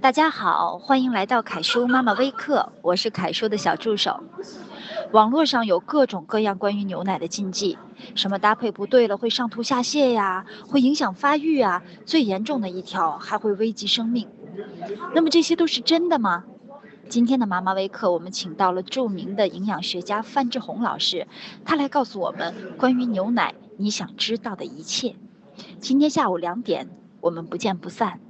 [0.00, 4.20] 大家好，欢迎来到凯叔妈妈微课，我是凯叔的小助手。
[5.12, 7.76] 网络上有各种各样关于牛奶的禁忌，
[8.14, 14.28] 什么搭配不对了会上吐下泻呀，会影响发育啊，最严重的一条还会危及生命。
[15.14, 16.44] 那么这些都是真的吗？
[17.08, 21.26] 今天的妈妈微课，我们请到了著名的营养学家范志红老师，
[21.64, 25.16] 他来告诉我们关于牛奶你想知道的一切。
[25.80, 26.88] 今天下午两点，
[27.20, 28.20] 我们不见不散。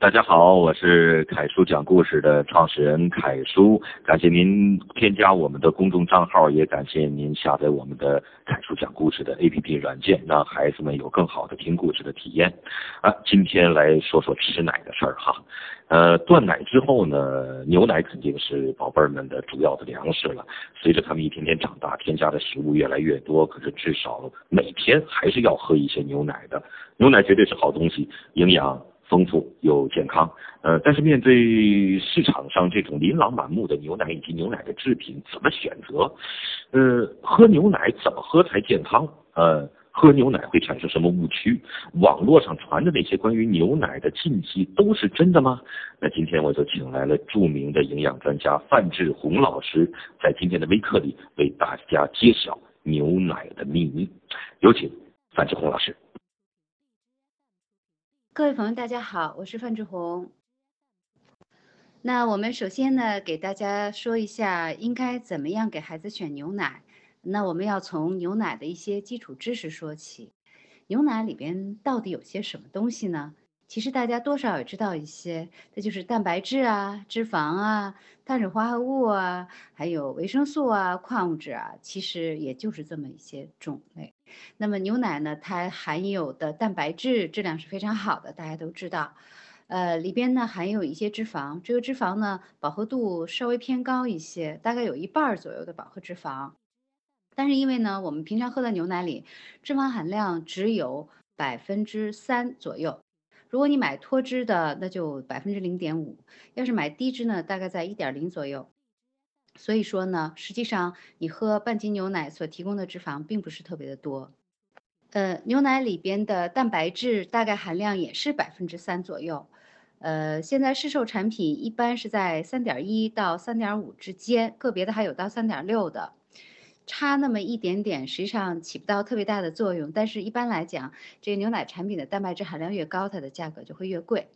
[0.00, 12.48] 大家好，我是凯叔讲故事的创始人凯叔，感谢您添加我们的公众账号，也感谢您下载我们的凯叔讲故事的 APP 软件，让孩子们有更好的听故事的体验。
[13.00, 15.34] 啊，今天来说说吃奶的事儿哈。
[15.88, 20.46] 呃，断奶之后呢，牛奶肯定是宝贝儿们的主要的粮食了。
[20.80, 26.62] 随着他们一天天长大，添加的食物越来越多，可是至少每天还是要喝一些牛奶的。
[26.98, 28.80] 牛奶绝对是好东西，营养。
[29.08, 30.30] 丰富又健康，
[30.60, 36.12] 呃，但是面对市场上这种琳琅满目的牛奶以及牛奶的制品，怎么选择？
[36.72, 39.08] 呃，喝牛奶怎么喝才健康？
[39.34, 41.58] 呃，喝牛奶会产生什么误区？
[42.02, 45.60] 网络上传的那些关于牛奶的禁忌都是真的吗？
[46.00, 49.90] 那今天我就请来了著名的营养专家范志红老师，
[50.22, 54.06] 在今天的微课里为大家揭晓牛奶的秘密。
[54.60, 54.90] 有请
[55.32, 55.96] 范志红老师。
[58.38, 60.30] 各位朋友，大家好，我是范志红。
[62.02, 66.84] 那我们首先呢，给大家说一下应该怎么样给孩子选牛奶。
[67.20, 70.32] 那我们要从牛奶的一些基础知识说起。
[70.86, 73.34] 牛奶里边到底有些什么东西呢？
[73.68, 84.14] 其实大家多少也知道一些，这就是蛋白质啊、脂肪啊、碳水化合物啊，还有维生素啊、矿物质啊，其实也就是这么一些种类。
[84.56, 89.14] 那么牛奶呢，它含有的蛋白质质量是非常好的，大家都知道。
[89.66, 96.52] 呃，里边呢含有一些脂肪，这个脂肪呢饱和度稍微偏高一些，大概有一半左右的饱和脂肪。
[97.34, 99.26] 但是因为呢，我们平常喝的牛奶里
[99.62, 102.98] 脂肪含量只有百分之三左右。
[103.48, 106.16] 如果你买脱脂的，那就百分之零点五；
[106.54, 108.68] 要是买低脂呢，大概在一点零左右。
[109.56, 114.30] 所以说呢，实际上你喝半斤牛奶所提供的脂肪并不是特别的多。
[115.12, 119.46] 呃，牛奶里边的蛋白质大概含量也是百分之三左右。
[120.00, 126.12] 呃，现在市售产品一般是在三点一到三点五之间，个别的还有到三点六的。
[126.88, 129.92] 差那么一点点，实际上起不到特别大的作用。
[129.92, 134.28] 但是一般来讲，这个牛奶产品的蛋白质含量越高，它的价格就会越贵。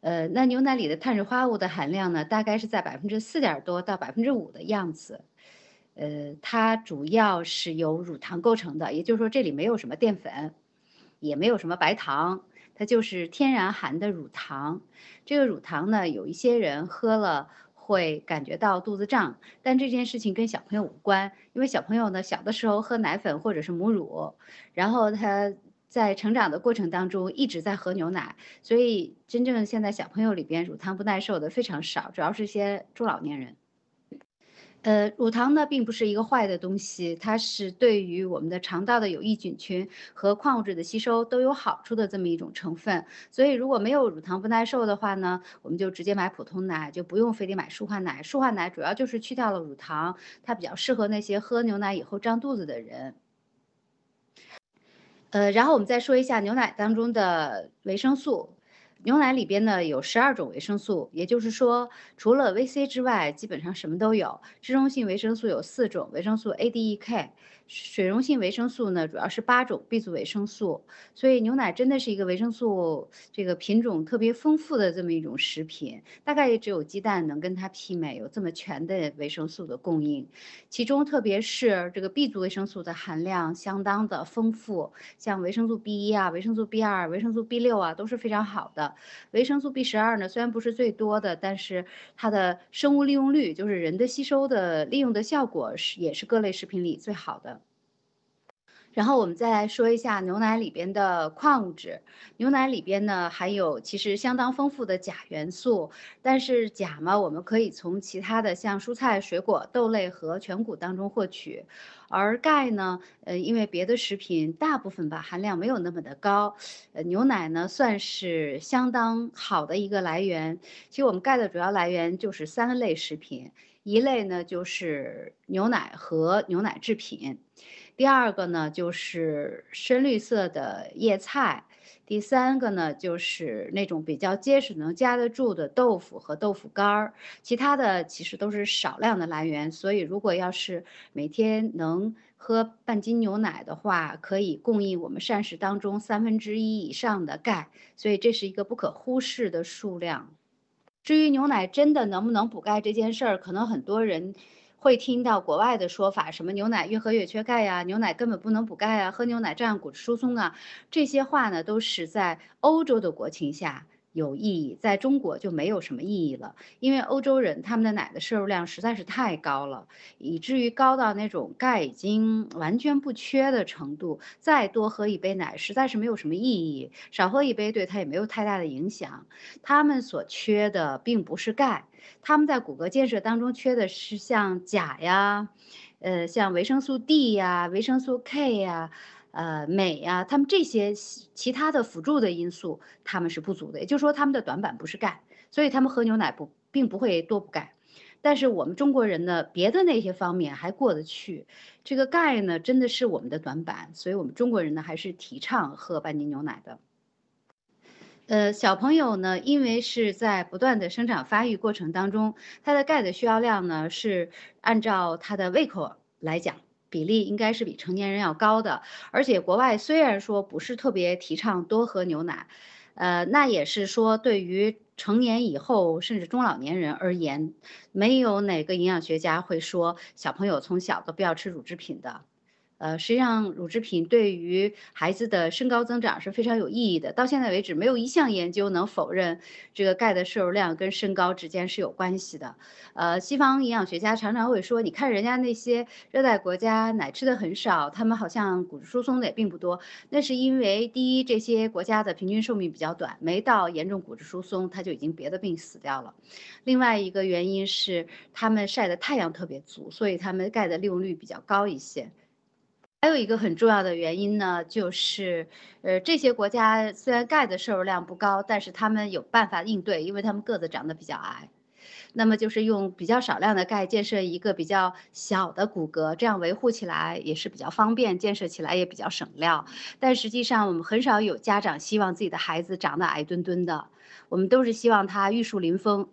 [0.00, 5.24] 呃，那牛奶里的碳水化合物的含量呢，大概是在百分之四点多到百分之五的样子。
[5.96, 10.54] 呃，它主要是由乳糖构成的，也就是说这里没有什么淀粉，
[11.18, 12.44] 也没有什么白糖，
[12.76, 14.80] 它就是天然含的乳糖。
[15.26, 17.50] 这个乳糖呢，有一些人喝了。
[17.88, 24.34] 会感觉到肚子胀，但这件事情跟小朋友无关，因为小朋友呢小的时候喝奶粉或者是母乳，
[24.74, 25.50] 然后他
[25.88, 33.56] 在成长的过程当中一直在喝牛奶，所以真正现在小朋友里边乳糖不耐受的非常少，主要是些中老年人。
[34.88, 43.04] 呃，乳糖呢并不是一个坏的东西，它是对于我们的肠道的有益菌群和矿物质的吸收都有好处的这么一种成分。
[43.30, 48.22] 所以如果没有乳糖不耐受的话呢，我们就直接买普通奶，就不用非得买舒化奶。
[48.22, 53.14] 舒化奶主要就是去掉了乳糖，它比较适合那些喝牛奶以后胀肚子的人。
[55.28, 58.54] 呃，然后我们再说一下牛奶当中的维生素。
[59.04, 64.40] 牛奶里边呢有十二种维生素，也就是说，除了维 C 之外，基本上什么都有。
[64.60, 67.30] 脂溶性维生素有四种，维生素 A、D、E、K。
[67.68, 70.82] 水溶性维生素呢，主要是八种 B 族维生素，
[71.14, 80.26] 所以牛奶真的是一个维生素这个品种特别丰富的这么一种食品，大概也只有鸡蛋能跟它媲美，有这么全的维生素的供应。
[80.70, 88.94] 其中特别是这个 B 族维生素的含量相当的丰富，像维生素 B 一啊、维生素 B 二、维生素 B 六啊都是非常好的。
[89.32, 91.84] 维生素 B 十二呢，虽然不是最多的，但是
[92.16, 97.57] 它的生物利用率，就是人的吸收的利用的效果是也是各类食品里最好的。
[98.98, 102.00] 然后我们再来说一下牛奶里边的矿物质。
[102.36, 111.64] 牛奶里边呢含有其实相当丰富的钾元素，但是钾嘛，我们可以从其他的像蔬菜、水果、豆类和全谷当中获取。
[112.08, 116.56] 而钙呢，呃，因为别的食品大部分吧含量没有那么的高，
[116.92, 120.58] 呃，牛奶呢算是相当好的一个来源。
[120.90, 123.52] 其实我们钙的主要来源就是三类食品，
[123.84, 127.38] 一类呢就是牛奶和牛奶制品。
[127.98, 131.64] 第二个呢，就是深绿色的叶菜，
[132.06, 137.12] 第三个呢，就是那种比较结实能夹得住的豆腐和豆腐干儿，
[137.42, 139.72] 其他的其实都是少量的来源。
[139.72, 150.32] 所以，如果要是每天能喝半斤牛奶的话，可以供应我们膳食当中三分之一以上的钙，所以这是一个不可忽视的数量。
[151.02, 154.34] 至于牛奶真的能不能补钙这件事儿，可能很多人。
[154.80, 160.56] 会听到国外的说法，什么牛奶越喝越缺钙呀，牛奶根本不能补钙啊，喝牛奶照样骨质疏松啊，
[160.90, 163.86] 这些话呢都是在欧洲的国情下。
[164.18, 169.86] 有意义，在中国就没有什么意义了，因为欧洲人他们的奶的摄入量实在是太高了，
[170.18, 179.26] 以至于高到那种钙已经完全不缺的程度，再多喝一杯奶实在是没有什么意义，少喝一杯对他也没有太大的影响。
[179.62, 181.86] 他们所缺的并不是钙，
[182.20, 185.48] 他们在骨骼建设当中缺的是像钾呀，
[186.00, 188.90] 呃，像维生素 D 呀、维生素 K 呀。
[189.30, 197.74] 呃，镁呀，他们这些其他的辅助的因素，他们是不足的，也就是说，他们的短板不是钙，所以他们喝牛奶不并不会多补钙。
[198.20, 201.46] 但是我们中国人呢，别的那些方面还过得去，
[201.84, 206.80] 这个钙呢，真的是我们的短板，所以我们中国人呢，还是提倡喝半斤牛奶的。
[208.26, 212.34] 呃，小朋友呢，因为是在不断的生长发育过程当中，
[212.64, 214.30] 他的钙的需要量呢，是
[214.60, 216.56] 按照他的胃口来讲。
[216.90, 222.46] 比例应该是比成年人要高的，而且国外虽然说不是特别提倡多喝牛奶，
[222.94, 227.54] 呃，那也是说对于成年以后甚至中老年人而言，
[227.92, 232.22] 没有哪个营养学家会说小朋友从小都不要吃乳制品的。
[232.78, 237.12] 呃，实际上乳制品对于孩子的身高增长是非常有意义的。
[237.12, 239.40] 到现在为止，没有一项研究能否认
[239.74, 242.54] 这个钙的摄入量跟身高之间是有关系的。
[242.94, 249.80] 呃，西方营养学家常常会说，你看人家那些热带国家奶吃的很少，他们好像骨质疏松的也并不多。
[250.10, 256.14] 那是因为第一，这些国家的平均寿命比较短，没到严重骨质疏松，他就已经别的病死掉了。
[256.62, 262.10] 另外一个原因是他们晒的太阳特别足，所以他们钙的利用率比较高一些。
[263.00, 265.46] 还有一个很重要的原因呢，就是，
[265.82, 271.48] 呃，这些国家虽然钙的摄入量不高，但是他们有办法应对，因为他们个子长得比较矮，
[272.14, 279.64] 那么就是用比较少量的钙建设一个比较小的骨骼，这样维护起来也是比较方便，建设起来也比较省料。
[280.00, 283.86] 但实际上，我们很少有家长希望自己的孩子长得矮墩墩的，
[284.28, 286.08] 我们都是希望他玉树临风。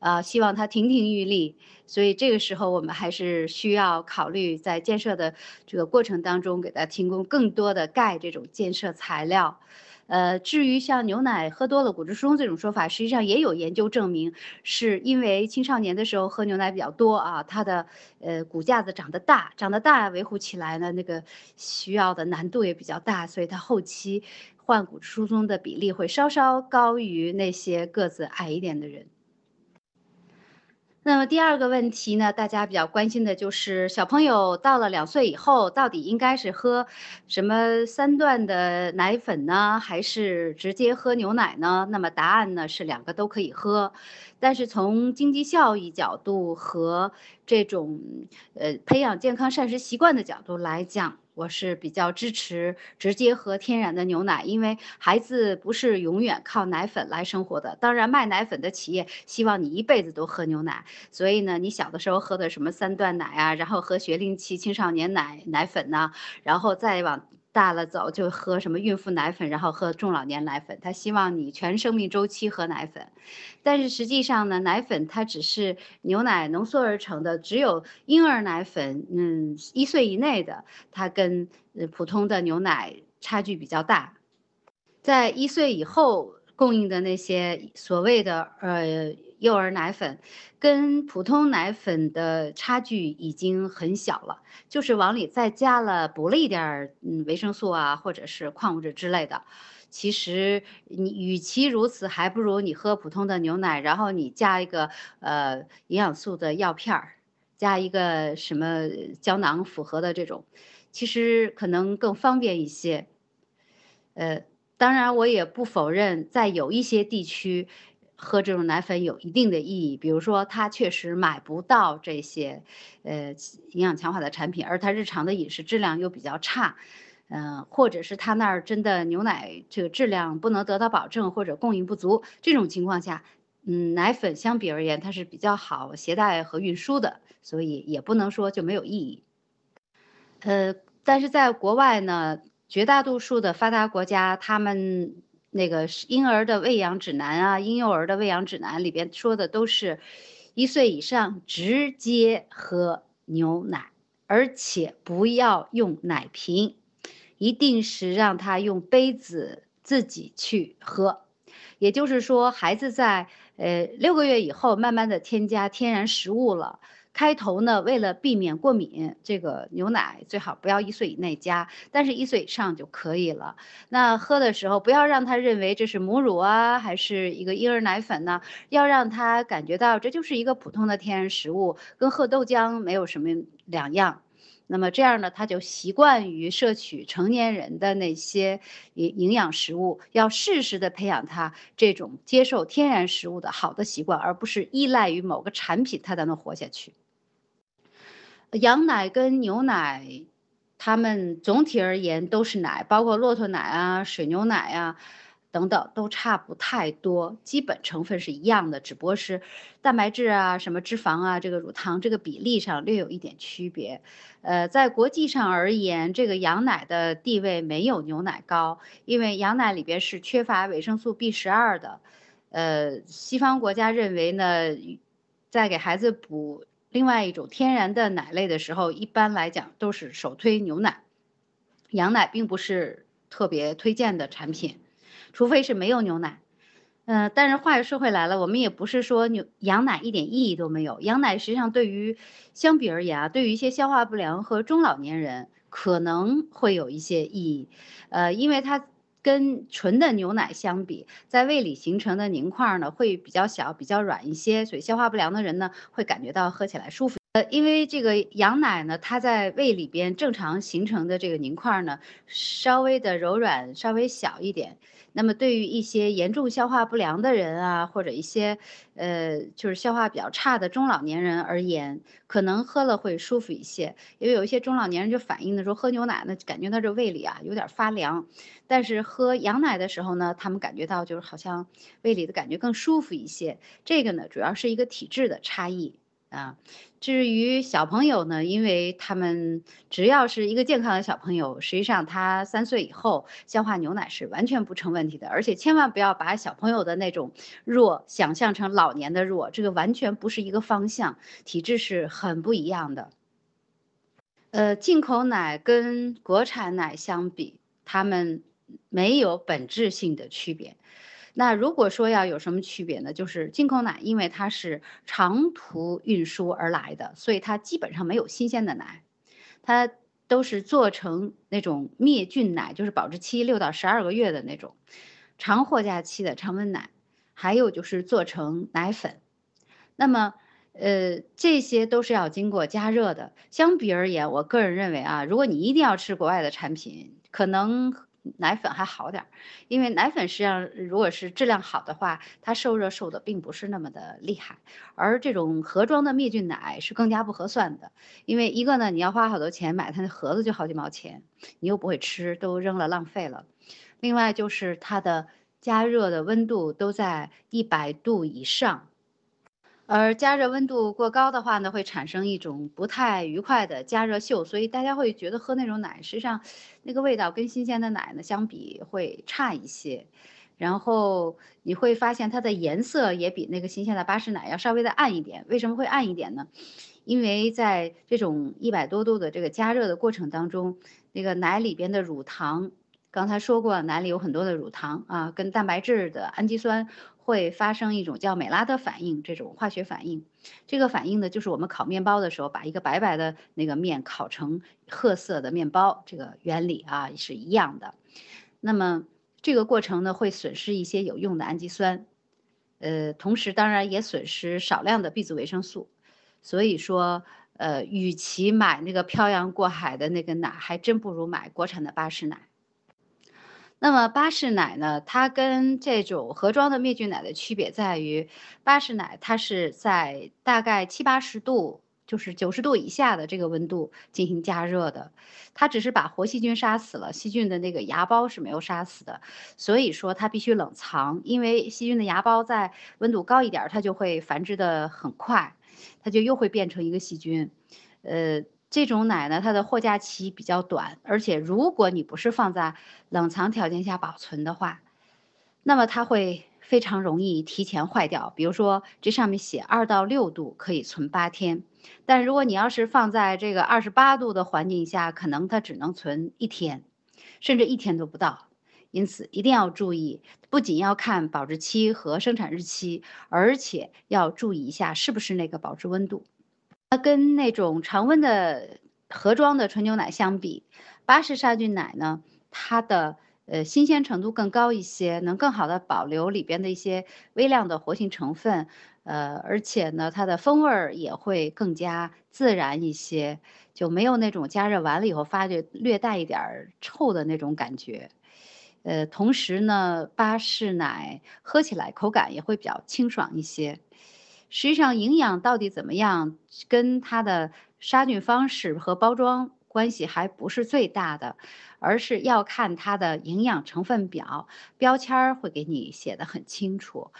[0.00, 1.56] 呃，希望它亭亭玉立，
[1.86, 5.34] 所以这个时候我们还是需要考虑在建设的
[5.66, 9.58] 这个过程当中，给它提供更多的钙这种建设材料。
[10.06, 17.86] 呃，至于像牛奶喝多了骨质疏松这种说法，实际上也有研究证明，是因为青少年的时候喝牛奶比较多啊，他的
[18.20, 21.22] 呃骨架子长得大，长得大维护起来呢，那个
[21.56, 24.22] 需要的难度也比较大，所以他后期
[24.56, 29.08] 患骨质疏松的比例会稍稍高于那些个子矮一点的人。
[31.08, 36.86] 那么第二个问题呢，大家比较关心的就是小朋友到了两岁以后，到底应该是喝
[37.26, 41.88] 什么三段的奶粉呢，还是直接喝牛奶呢？
[41.90, 43.94] 那么答案呢是两个都可以喝，
[44.38, 47.10] 但是从经济效益角度和
[47.46, 48.00] 这种
[48.54, 51.16] 呃培养健康膳食习惯的角度来讲。
[51.38, 57.76] 我是比较支持直接喝天然的牛奶，因为孩子不是永远靠奶粉来生活的。
[57.80, 66.10] 当然，卖奶粉的企业希望你一辈子都喝牛奶，所以呢，你小的时候喝的什么三段奶啊，然后喝学龄期青少年奶奶粉呢，
[66.42, 67.28] 然后再往。
[67.52, 70.78] 大了走就喝什么孕妇奶粉，然后喝中老年奶粉。
[70.80, 73.08] 他希望你全生命周期喝奶粉，
[73.62, 81.48] 但是实际上呢，奶粉它只是牛奶浓缩而成的，只有婴儿奶粉，嗯，一岁以内的，它跟
[81.90, 84.14] 普通的牛奶差距比较大，
[85.02, 89.14] 在一岁以后供应的那些所谓的呃。
[89.38, 90.18] 幼儿奶粉
[90.58, 99.42] 跟普通奶粉的差距已经很小了，就是往里再加了补了一点儿嗯维生素啊，或者是矿物质之类的。
[99.90, 104.90] 其实你与其如此，还不如你喝普通的牛奶，然后你加一个
[105.20, 107.14] 呃营养素的药片儿，
[107.56, 108.88] 加一个什么
[109.20, 110.44] 胶囊复合的这种，
[110.92, 113.06] 其实可能更方便一些。
[114.12, 114.42] 呃，
[114.76, 117.68] 当然我也不否认，在有一些地区。
[118.20, 122.64] 喝这种奶粉有一定的意义，比如说他确实买不到这些，
[123.04, 123.32] 呃，
[123.70, 126.76] 营养强化的产品，而他日常的饮食质量又比较差，
[127.28, 133.22] 嗯，或者是他那儿真的牛奶这个质量不能得到保证，或者供应不足，这种情况下，
[133.64, 139.22] 嗯，奶粉相比而言它是比较好携带和运输的，所以也不能说就没有意义。
[140.40, 142.40] 呃，但是在国外呢。
[142.70, 149.98] 绝大多数的发达国家，他们那个婴儿的喂养指南啊，婴幼儿的喂养指南里边说的都是，
[150.54, 153.90] 一岁以上直接喝牛奶，
[154.26, 156.76] 而且不要用奶瓶，
[157.38, 161.20] 一定是让他用杯子自己去喝。
[161.78, 166.80] 也就是说，孩子在呃六个月以后，慢慢的添加天然食物了。
[167.18, 173.56] 开头呢，为了避免过敏，这个牛奶最好不要一岁以内加，但是一岁以上就可以了。
[173.88, 178.40] 那喝的时候不要让他认为这是母乳啊，还是一个婴儿奶粉呢？
[178.68, 183.30] 要让他感觉到这就是一个普通的天然食物，跟喝豆浆没有什么
[183.64, 184.22] 两样。
[184.68, 188.60] 那么这样呢，他就习惯于摄取成年人的那些
[188.94, 196.94] 营营养食物，要适时的培养他这种接受天然食物的好的习惯，而不是依赖于某个产品他才能活下去。
[198.52, 200.22] 羊奶跟牛奶，
[200.78, 204.96] 它们总体而言都是奶，包括骆驼奶啊、水牛奶啊。
[205.50, 209.40] 等等都差不太多，基本成分是一样的，只不过是
[209.80, 214.02] 蛋白质啊、什么脂肪啊、这个乳糖这个比例上略有一点区别。
[214.42, 221.98] 呃，在国际上而言，这个羊奶的地位没有牛奶高，因为羊奶里边是缺乏维生素 B 十二的。
[222.50, 224.76] 呃，西方国家认为呢，
[225.48, 231.02] 在给孩子补另外一种天然的奶类的时候，一般来讲都是首推牛奶，
[231.90, 234.80] 羊奶并不是特别推荐的产品。
[235.30, 236.40] 除非是没有牛奶，
[237.04, 241.00] 嗯，但是话又说回来了，我们也不是说牛羊奶一点意义都没有。
[241.02, 242.16] 羊奶实际上对于
[242.54, 247.68] 相比而言啊，对于一些消化不良和中老年人可能会有一些意义，
[248.08, 248.86] 呃，因为它
[249.22, 257.18] 跟纯的牛奶相比，在胃里形成的凝块呢会比较小、比较软一些，所以消化不良的人呢会感觉到喝起来舒服。
[257.32, 264.78] 呃，因为这个羊奶呢，它在胃里边正常形成的这个凝块呢，稍微的柔软，稍微小一点。
[265.18, 268.56] 那么对于一些严重消化不良的人啊，或者一些
[268.94, 273.96] 呃就是消化比较差的中老年人而言，可能喝了会舒服一些。
[274.20, 278.28] 因为有一些中老年人就反映的说，喝牛奶呢，感觉到这胃里啊有点发凉，
[278.68, 281.66] 但是喝羊奶的时候呢，他们感觉到就是好像
[282.02, 283.58] 胃里的感觉更舒服一些。
[283.84, 285.96] 这个呢，主要是一个体质的差异。
[286.30, 286.58] 啊，
[287.00, 295.28] 至于小朋友呢，因为他们只要是一个健康的小朋友，实际上他三岁以后消化牛奶是完全不成问题的。
[295.28, 297.32] 而且千万不要把小朋友的那种
[297.64, 303.10] 弱想象成老年的弱，这个完全不是一个方向，体质是很不一样的。
[304.50, 308.42] 呃，进口奶跟国产奶相比，它们
[308.90, 310.76] 没有本质性的区别。
[311.40, 313.12] 那如果说要有什么区别呢？
[313.12, 319.04] 就是进口奶，因为它是长途运输而来的，所以它基本上没有新鲜的奶，
[319.62, 319.88] 它
[320.26, 324.74] 都是做成那种灭菌奶，就是保质期六到十二个月的那种
[325.38, 326.90] 长货架期的常温奶，
[327.34, 329.20] 还有就是做成奶粉。
[329.94, 330.34] 那么，
[330.72, 333.32] 呃，这些都是要经过加热的。
[333.52, 337.94] 相比而言，我个人认为啊，如果你一定要吃国外的产品，可能。
[338.36, 339.26] 奶粉还好点儿，
[339.68, 344.58] 因为奶粉实际上如果是质量好的话，它受热受的并不是那么的厉害。
[344.94, 347.92] 而这种盒装的灭菌奶是更加不合算的，
[348.24, 351.22] 因为一个呢你要花好多钱买它那盒子就好几毛钱，
[351.60, 353.44] 你又不会吃，都扔了浪费了。
[354.00, 355.28] 另外就是它的
[355.60, 358.87] 加热的温度都在一百度以上。
[359.90, 366.42] 而加热温度过高的话呢，会产生一种不太愉快的加热锈，所以大家会觉得喝那种奶，实际上
[366.82, 370.06] 那个味道跟新鲜的奶呢相比会差一些。
[370.58, 375.46] 然后你会发现它的颜色也比那个新鲜的巴氏奶要稍微的暗一点。
[375.48, 376.48] 为什么会暗一点呢？
[377.06, 380.76] 因为在这种一百多度的这个加热的过程当中，
[381.12, 382.72] 那个奶里边的乳糖，
[383.10, 386.88] 刚才说过，奶里有很多的乳糖啊，跟蛋白质的氨基酸。
[387.28, 390.24] 会发生一种叫美拉德反应，这种化学反应。
[390.66, 397.92] 这个反应呢，就是我们烤面包的时候，把一个白白的那个面烤成褐色的面包，这个原理啊是一样的。
[398.60, 399.04] 那么
[399.42, 402.06] 这个过程呢，会损失一些有用的氨基酸，
[402.78, 405.90] 呃，同时当然也损失少量的 B 族维生素。
[406.40, 407.24] 所以说，
[407.58, 412.47] 呃，与其买那个漂洋过海的那个奶，还真不如买国产的巴氏奶。
[413.80, 415.00] 那么巴氏奶呢？
[415.00, 418.28] 它跟这种盒装的灭菌奶的区别在于，
[418.64, 425.12] 巴氏奶它是在大概七八十度，就是九十度以下的这个温度进行加热的。
[425.54, 429.20] 它只是把活细菌杀死了，细菌的那个芽孢是没有杀死的。
[429.56, 435.54] 所以说它必须冷藏，因为细菌的芽孢在温度高一点，它就会繁殖的很快，
[436.02, 437.50] 它就又会变成一个细菌。
[438.02, 442.74] 呃，这种奶呢，它的货架期比较短，而且如果你不是放在
[443.08, 444.82] 冷藏条件下保存的话，
[445.62, 448.32] 那么它会非常容易提前坏掉。
[448.36, 451.64] 比如说这上面写二到六度可以存八天，
[452.04, 456.84] 但如果你要是放在这个二十八度的环境下，可能它只能存一天，
[457.40, 458.48] 甚至一天都不到。
[458.90, 466.24] 因此一定要注意，不仅要看保质期和生产日期，而且要注意一下是不是那个保质温度。
[466.90, 468.78] 它跟那种常温的
[469.10, 470.64] 盒装的纯牛奶相比，
[471.04, 477.04] 巴氏杀菌奶呢，它的呃新鲜程度更高一些，能更好的保留里边的一些
[477.34, 478.66] 微量的活性成分，
[479.04, 483.38] 呃，而且呢，它的风味儿也会更加自然一些，
[483.74, 488.08] 就没有那种加热完了以后发觉略带一点臭的那种感觉。
[488.84, 493.78] 呃，同时呢，巴氏奶喝起来口感也会比较清爽一些。
[494.50, 496.36] 实际上，营养到底怎么样，
[496.68, 501.36] 跟它的杀菌方式和包装关系还不是最大的，
[501.78, 507.12] 而是要看它的营养成分表，标签儿会给你写的很清楚。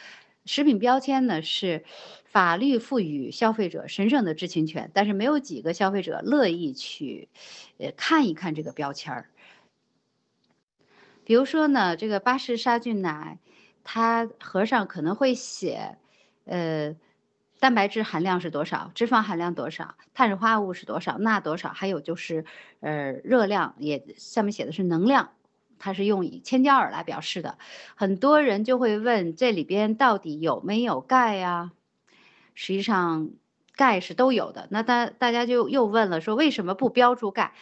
[0.47, 1.85] 食品标签呢是
[2.25, 7.29] 法律赋予消费者神圣的知情权，但是没有几个消费者乐意去，
[7.77, 9.29] 呃，看一看这个标签儿。
[11.25, 13.39] 比如说呢，这个巴氏杀菌奶，
[13.85, 15.99] 它盒上可能会写，
[16.47, 16.97] 呃，
[17.59, 22.45] 蛋白质含量是多少，脂肪含量多少，碳水化合物是多少，钠多少，还有就是，
[22.81, 25.31] 呃，热量也上面写的是能量，
[25.79, 27.59] 它是用以千焦耳来表示的。
[27.97, 31.73] 很多人就会问，这里边到底有没有钙呀？
[32.55, 33.31] 实际上，
[33.75, 34.69] 钙是都有的。
[34.71, 37.55] 那大大家就又问了，说为什么不标注钙？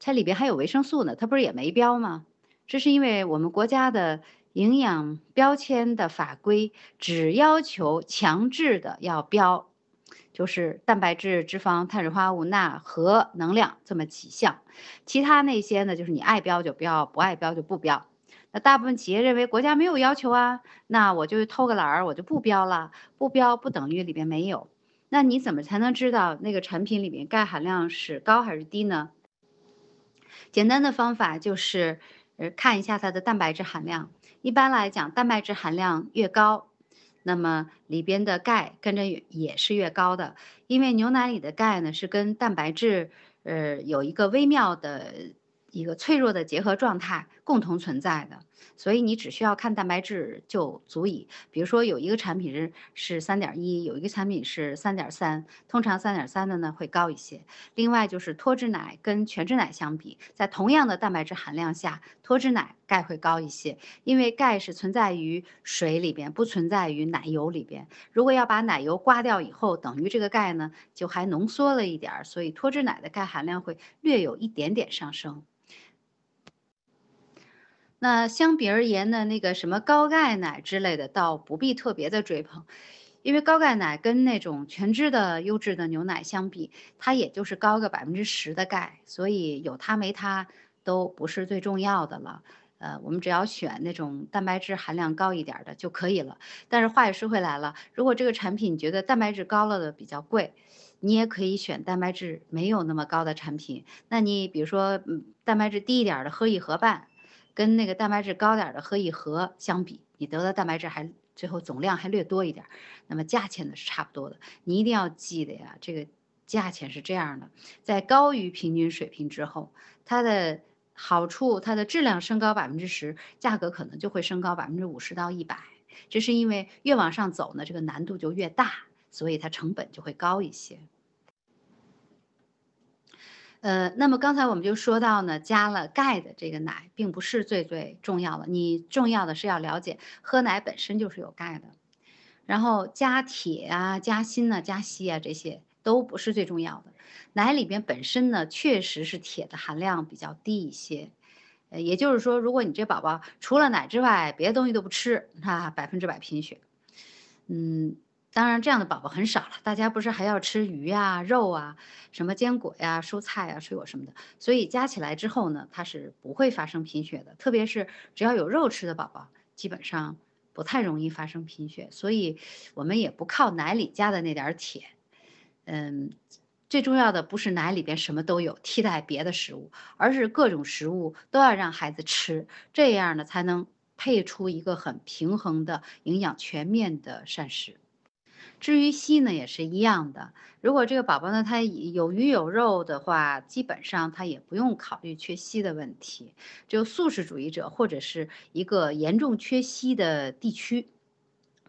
[0.00, 2.24] 它里边还有维生素呢，它不是也没标吗？
[2.66, 4.20] 这是因为我们国家的
[4.56, 9.68] 营养标签的法规只要求强制的要标，
[10.32, 14.60] 就是蛋白质、脂肪、碳水化合物、钠和能量这么几项，
[15.04, 18.06] 其他那些呢，就是你爱标就标，不爱标就不标。
[18.50, 22.92] 那大部分企业认为国家没有要求啊，那我就偷个懒儿，我就不标了。
[23.18, 24.70] 不标不等于里边没有。
[25.10, 29.10] 那你怎么才能知道那个产品里面钙含量是高还是低呢？
[30.50, 32.00] 简单的方法就是。
[32.38, 34.10] 呃，看一下它的蛋白质含量。
[34.46, 36.68] 一般来讲，蛋白质含量越高，
[37.24, 40.36] 那么里边的钙跟着也是越高的。
[40.68, 43.10] 因为牛奶里的钙呢，是跟蛋白质，
[43.42, 45.12] 呃，有一个微妙的。
[45.72, 48.38] 一个脆弱的结合状态共同存在的，
[48.76, 51.28] 所以你只需要看蛋白质就足以。
[51.50, 57.44] 比如说有一个产品是是三点一，有一个产品是三点三，通常三点三的呢会高一些。
[57.74, 67.86] 另外就是脱脂奶跟全脂奶相比，在同样的蛋白质含量下，脱脂奶钙会高一些，因为钙是存在于水里边，不存在于奶油里边。
[68.12, 75.44] 如果要把奶油刮掉以后，等于这个钙呢就还浓缩了一点，所以脱脂奶的钙含量会略有一点点上升。
[78.08, 82.62] 那相比而言呢，那个什么高钙奶之类的，倒不必特别的追捧，
[83.22, 90.46] 因为高钙奶跟那种全脂的优质的牛奶相比，它也就是高个百分之十的钙，所以有它没它
[90.84, 92.44] 都不是最重要的了。
[92.78, 96.38] 呃，我们只要选那种蛋白质含量高一点的就可以了。
[96.68, 100.54] 但是话也说回来了，如果这个产品觉得蛋白质高了的比较贵，
[101.00, 103.84] 你也可以选蛋白质没有那么高的产品。
[104.08, 107.08] 那你比如说，嗯，蛋白质低一点的喝一盒半。
[107.56, 112.66] 跟那个蛋白质高点的喝一盒相比，你得的蛋白质还最后总量还略多一点，
[113.06, 114.36] 那么价钱呢是差不多的。
[114.64, 116.06] 你一定要记得呀，这个
[116.44, 117.48] 价钱是这样的，
[117.82, 119.72] 在高于平均水平之后，
[120.04, 120.60] 它的
[120.92, 125.58] 好处，它的质量升高百分之十，价格可能就会升高百分之五十到一百。
[126.10, 128.70] 这是因为越往上走呢，这个难度就越大，
[129.10, 130.78] 所以它成本就会高一些。
[133.66, 141.64] 呃，那么刚才我们就说到呢，加了钙的这个奶并不是最最重要的，你重要的是要了解喝奶本身就是有钙的，
[142.46, 146.92] 然后加铁啊、加锌啊、加硒啊这些都不是最重要的。
[147.32, 151.10] 奶里边本身呢确实是铁的含量比较低一些，
[151.70, 156.60] 呃，也就是说，如果你这宝宝除了奶之外别的东西都不吃，那百分之百贫血。
[157.48, 157.96] 嗯。
[158.36, 159.52] 当然，这样的宝宝很少了。
[159.62, 161.74] 大家不是还要吃鱼啊、肉啊、
[162.12, 167.34] 什么坚果呀、蔬菜啊、水果什么的，所以加起来之后呢，它是不会发生贫血的。
[167.38, 170.18] 特别是只要有肉吃的宝宝，基本上
[170.52, 171.88] 不太容易发生贫血。
[171.90, 172.38] 所以，
[172.74, 174.84] 我们也不靠奶里加的那点铁。
[175.64, 176.10] 嗯，
[176.68, 187.80] 最重要的不是奶里边什么都有，替代别的食物，而是各种食物都要让孩子吃，这样呢才能配出一个很平衡的、营养全面的膳食。
[188.58, 190.32] 至于硒呢，也是一样的。
[190.60, 196.34] 如果这个宝宝呢，他有鱼有肉的话，基本上他也不用考虑缺硒的问题。
[196.66, 200.88] 只有素食主义者或者是一个严重缺硒的地区，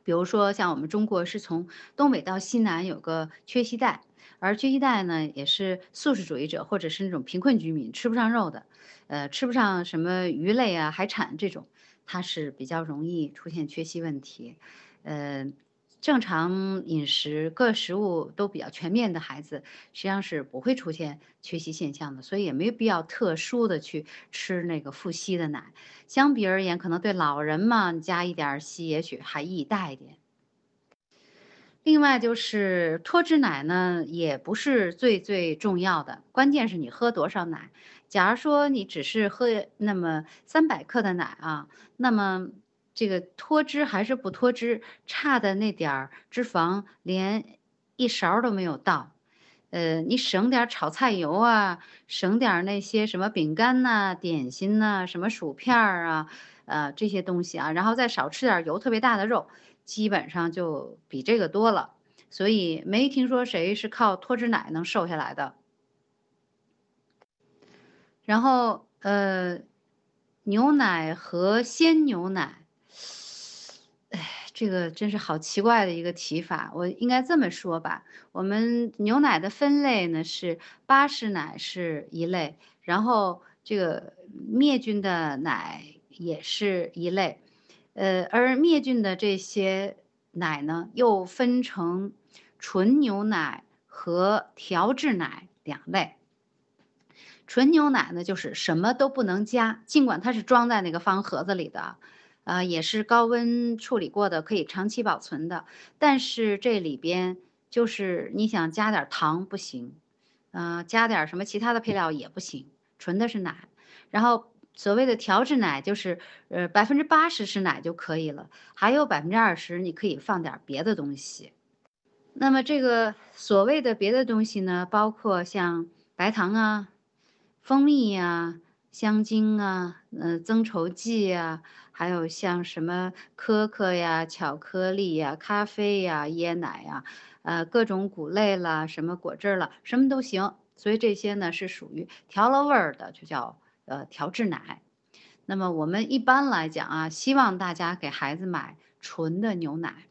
[0.04, 4.02] 比如说像我们中国是从东北到西南有个缺硒带，
[4.40, 8.66] 而缺硒带呢，也是素食主义者或者是那种贫困居民吃不上肉的，
[9.08, 11.68] 呃，吃不上什么鱼类啊、海产这种，
[12.06, 14.56] 它是比较容易出现缺硒问题，
[15.04, 15.52] 呃。
[16.00, 25.74] 正常饮食，各食物都比较全面的孩子，实际上是不会出现缺硒现象的，所以也没必要特殊的去吃那个富硒的奶。
[26.06, 30.16] 相比而言，可能对老人嘛，加一点硒，也许还意义大一点。
[31.84, 37.72] 另外就是脱脂奶呢，也不是最最重要的，关键是你喝多少奶。
[38.08, 42.50] 假如说你只是喝那么三百克的奶啊，那么。
[42.98, 47.60] 这个脱脂还是不脱脂，差的那点儿脂肪连
[47.96, 49.12] 一勺都没有到，
[49.70, 56.28] 呃，你省点炒菜油啊，省点那些什么饼干呐、点心呐、什么薯片儿啊，
[56.66, 59.48] 呃，这些东西啊，然后再少吃点油特别大的肉，
[59.86, 61.94] 基本上就比这个多了。
[62.32, 65.54] 所以没听说谁是靠脱脂奶能瘦下来的。
[68.26, 69.60] 然后呃，
[70.46, 72.64] 牛奶和鲜牛奶。
[74.58, 78.04] 这个真是好奇怪的一个提法，我应该这么说吧。
[78.32, 87.40] 我们牛奶的分类呢是巴氏奶是一类，然后这个灭菌的奶也是一类，
[87.94, 89.96] 呃，而灭菌的这些
[90.32, 92.14] 奶呢又分成
[92.58, 96.16] 纯牛奶和调制奶两类。
[97.46, 101.98] 纯牛奶呢就是什么都不能加，尽管它是装在那个方盒子里的。
[102.48, 105.66] 呃，也是高温处理过的，可以长期保存的。
[106.00, 107.36] 但是这里边
[107.70, 109.94] 就是你想加点糖不行，
[110.52, 112.66] 嗯，加点什么其他的配料也不行，
[112.98, 113.68] 纯的是奶。
[114.10, 121.52] 然后所谓的调制奶，就是呃百分之八十是奶就可以了，还有百分之二十你可以放点别的东西。
[122.34, 126.88] 那么这个所谓的别的东西呢，包括像白糖啊、
[127.62, 128.62] 蜂蜜呀。
[128.90, 131.62] 香精啊，嗯，增稠剂啊，
[132.00, 137.04] 还有像什么可可呀、巧克力呀、咖啡呀、椰奶呀，
[137.42, 140.54] 呃，各种谷类啦，什么果汁啦，什么都行。
[140.76, 144.84] 所以这些呢是属于调了味儿的，就叫呃调制奶。
[145.48, 150.04] 那么我们一般来讲啊，希望大家给孩子买纯的牛奶。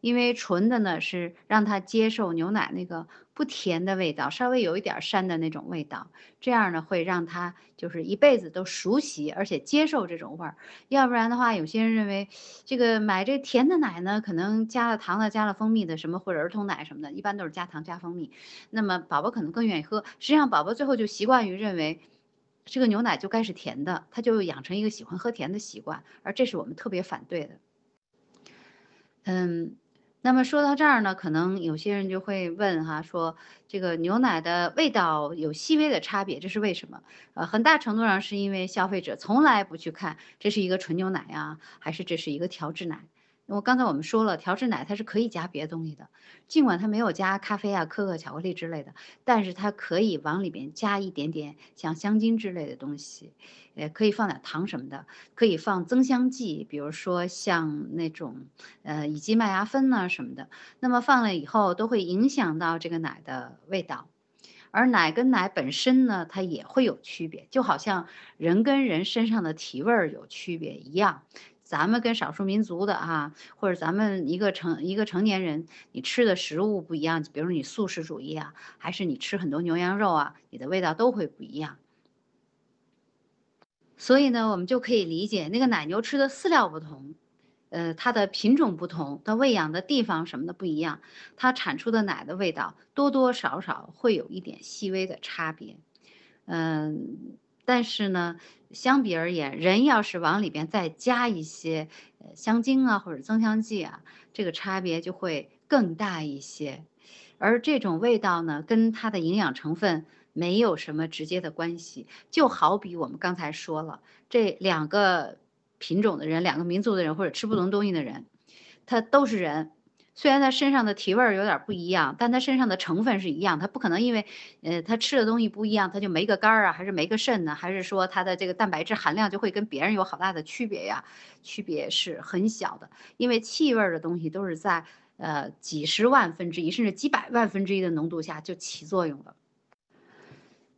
[0.00, 10.56] 因为纯的呢是让他接受牛奶那个不甜的味道，稍微有一点膻的那种味道，这样呢会让他就是一辈子都熟悉而且接受这种味儿。
[10.88, 12.28] 要不然的话，有些人认为
[12.64, 18.30] 这个买这甜的奶呢，可能加了糖的、加了蜂蜜的什么或者儿童奶什么的，一般都是加糖加蜂蜜，
[18.70, 20.04] 那么宝宝可能更愿意喝。
[20.20, 22.00] 实际上，宝宝最后就习惯于认为
[22.64, 27.58] 这个牛奶就该是甜的，他就养成一个喜欢喝甜的习惯，而这是我们特别反对的。
[29.24, 29.76] 嗯。
[30.26, 33.36] 那么说到这儿呢，可能有些人就会问哈，说
[33.68, 37.02] 这个牛奶的味道有细微的差别，这是为什么？
[37.34, 43.04] 呃，很大程度上是因为消费者从来不去看这是一个纯牛奶呀，还是这是一个调制奶。
[43.46, 46.08] 我刚才我们说了，调制奶它是可以加别的东西的，
[46.48, 53.34] 尽管它没有加咖啡啊、可可、巧克力之类的，但是它可以往里边加一点点像香精之类的东西，
[53.74, 58.46] 呃，可以放点糖什么的，可以放增香剂，比如说像那种
[58.82, 60.48] 呃乙基麦芽酚呐什么的。
[60.80, 64.08] 那么放了以后都会影响到这个奶的味道，
[64.70, 68.06] 而奶跟奶本身呢，它也会有区别，就好像
[68.38, 71.22] 人跟人身上的体味儿有区别一样。
[71.64, 81.78] 咱们跟少数民族的哈，或者咱们一个成一个成年人，你吃的食物不一样，比如你素食主义啊，还是你吃很多牛羊肉啊，你的味道都会不一样。
[83.96, 87.14] 所以呢，我们就可以理解那个奶牛吃的饲料不同，
[87.70, 91.00] 呃，它的品种不同，它喂养的地方什么的不一样，
[91.36, 95.78] 它产出的奶的味道多多少少会有一点细微的差别，
[96.44, 97.38] 嗯。
[97.64, 98.36] 但是呢，
[98.70, 106.84] 相比而言，人要是往里边再加一些呃香精啊或者增香剂啊，这个差别就会更大一些。
[107.38, 112.06] 而这种味道呢，跟它的营养成分没有什么直接的关系。
[112.30, 115.38] 就好比我们刚才说了，这两个
[115.78, 118.26] 品种的人、两个民族的人或者吃不同东西的人，
[118.86, 119.72] 他都是人。
[120.16, 123.58] 虽然他身上的体味儿有点不一样，但他身上的成分是一样。
[123.58, 124.24] 他不可能因为，
[124.62, 127.54] 呃，他吃的东西不一样，他就没个肝儿啊，还是没个肾呢？
[127.54, 131.04] 还是说他的这个蛋白质含量就会跟别人有好大的区别呀？
[131.42, 134.84] 区别是很小的，因为气味的东西都是在
[135.16, 139.34] 呃几十万分之一甚至几百万分之一的浓度下就起作用了。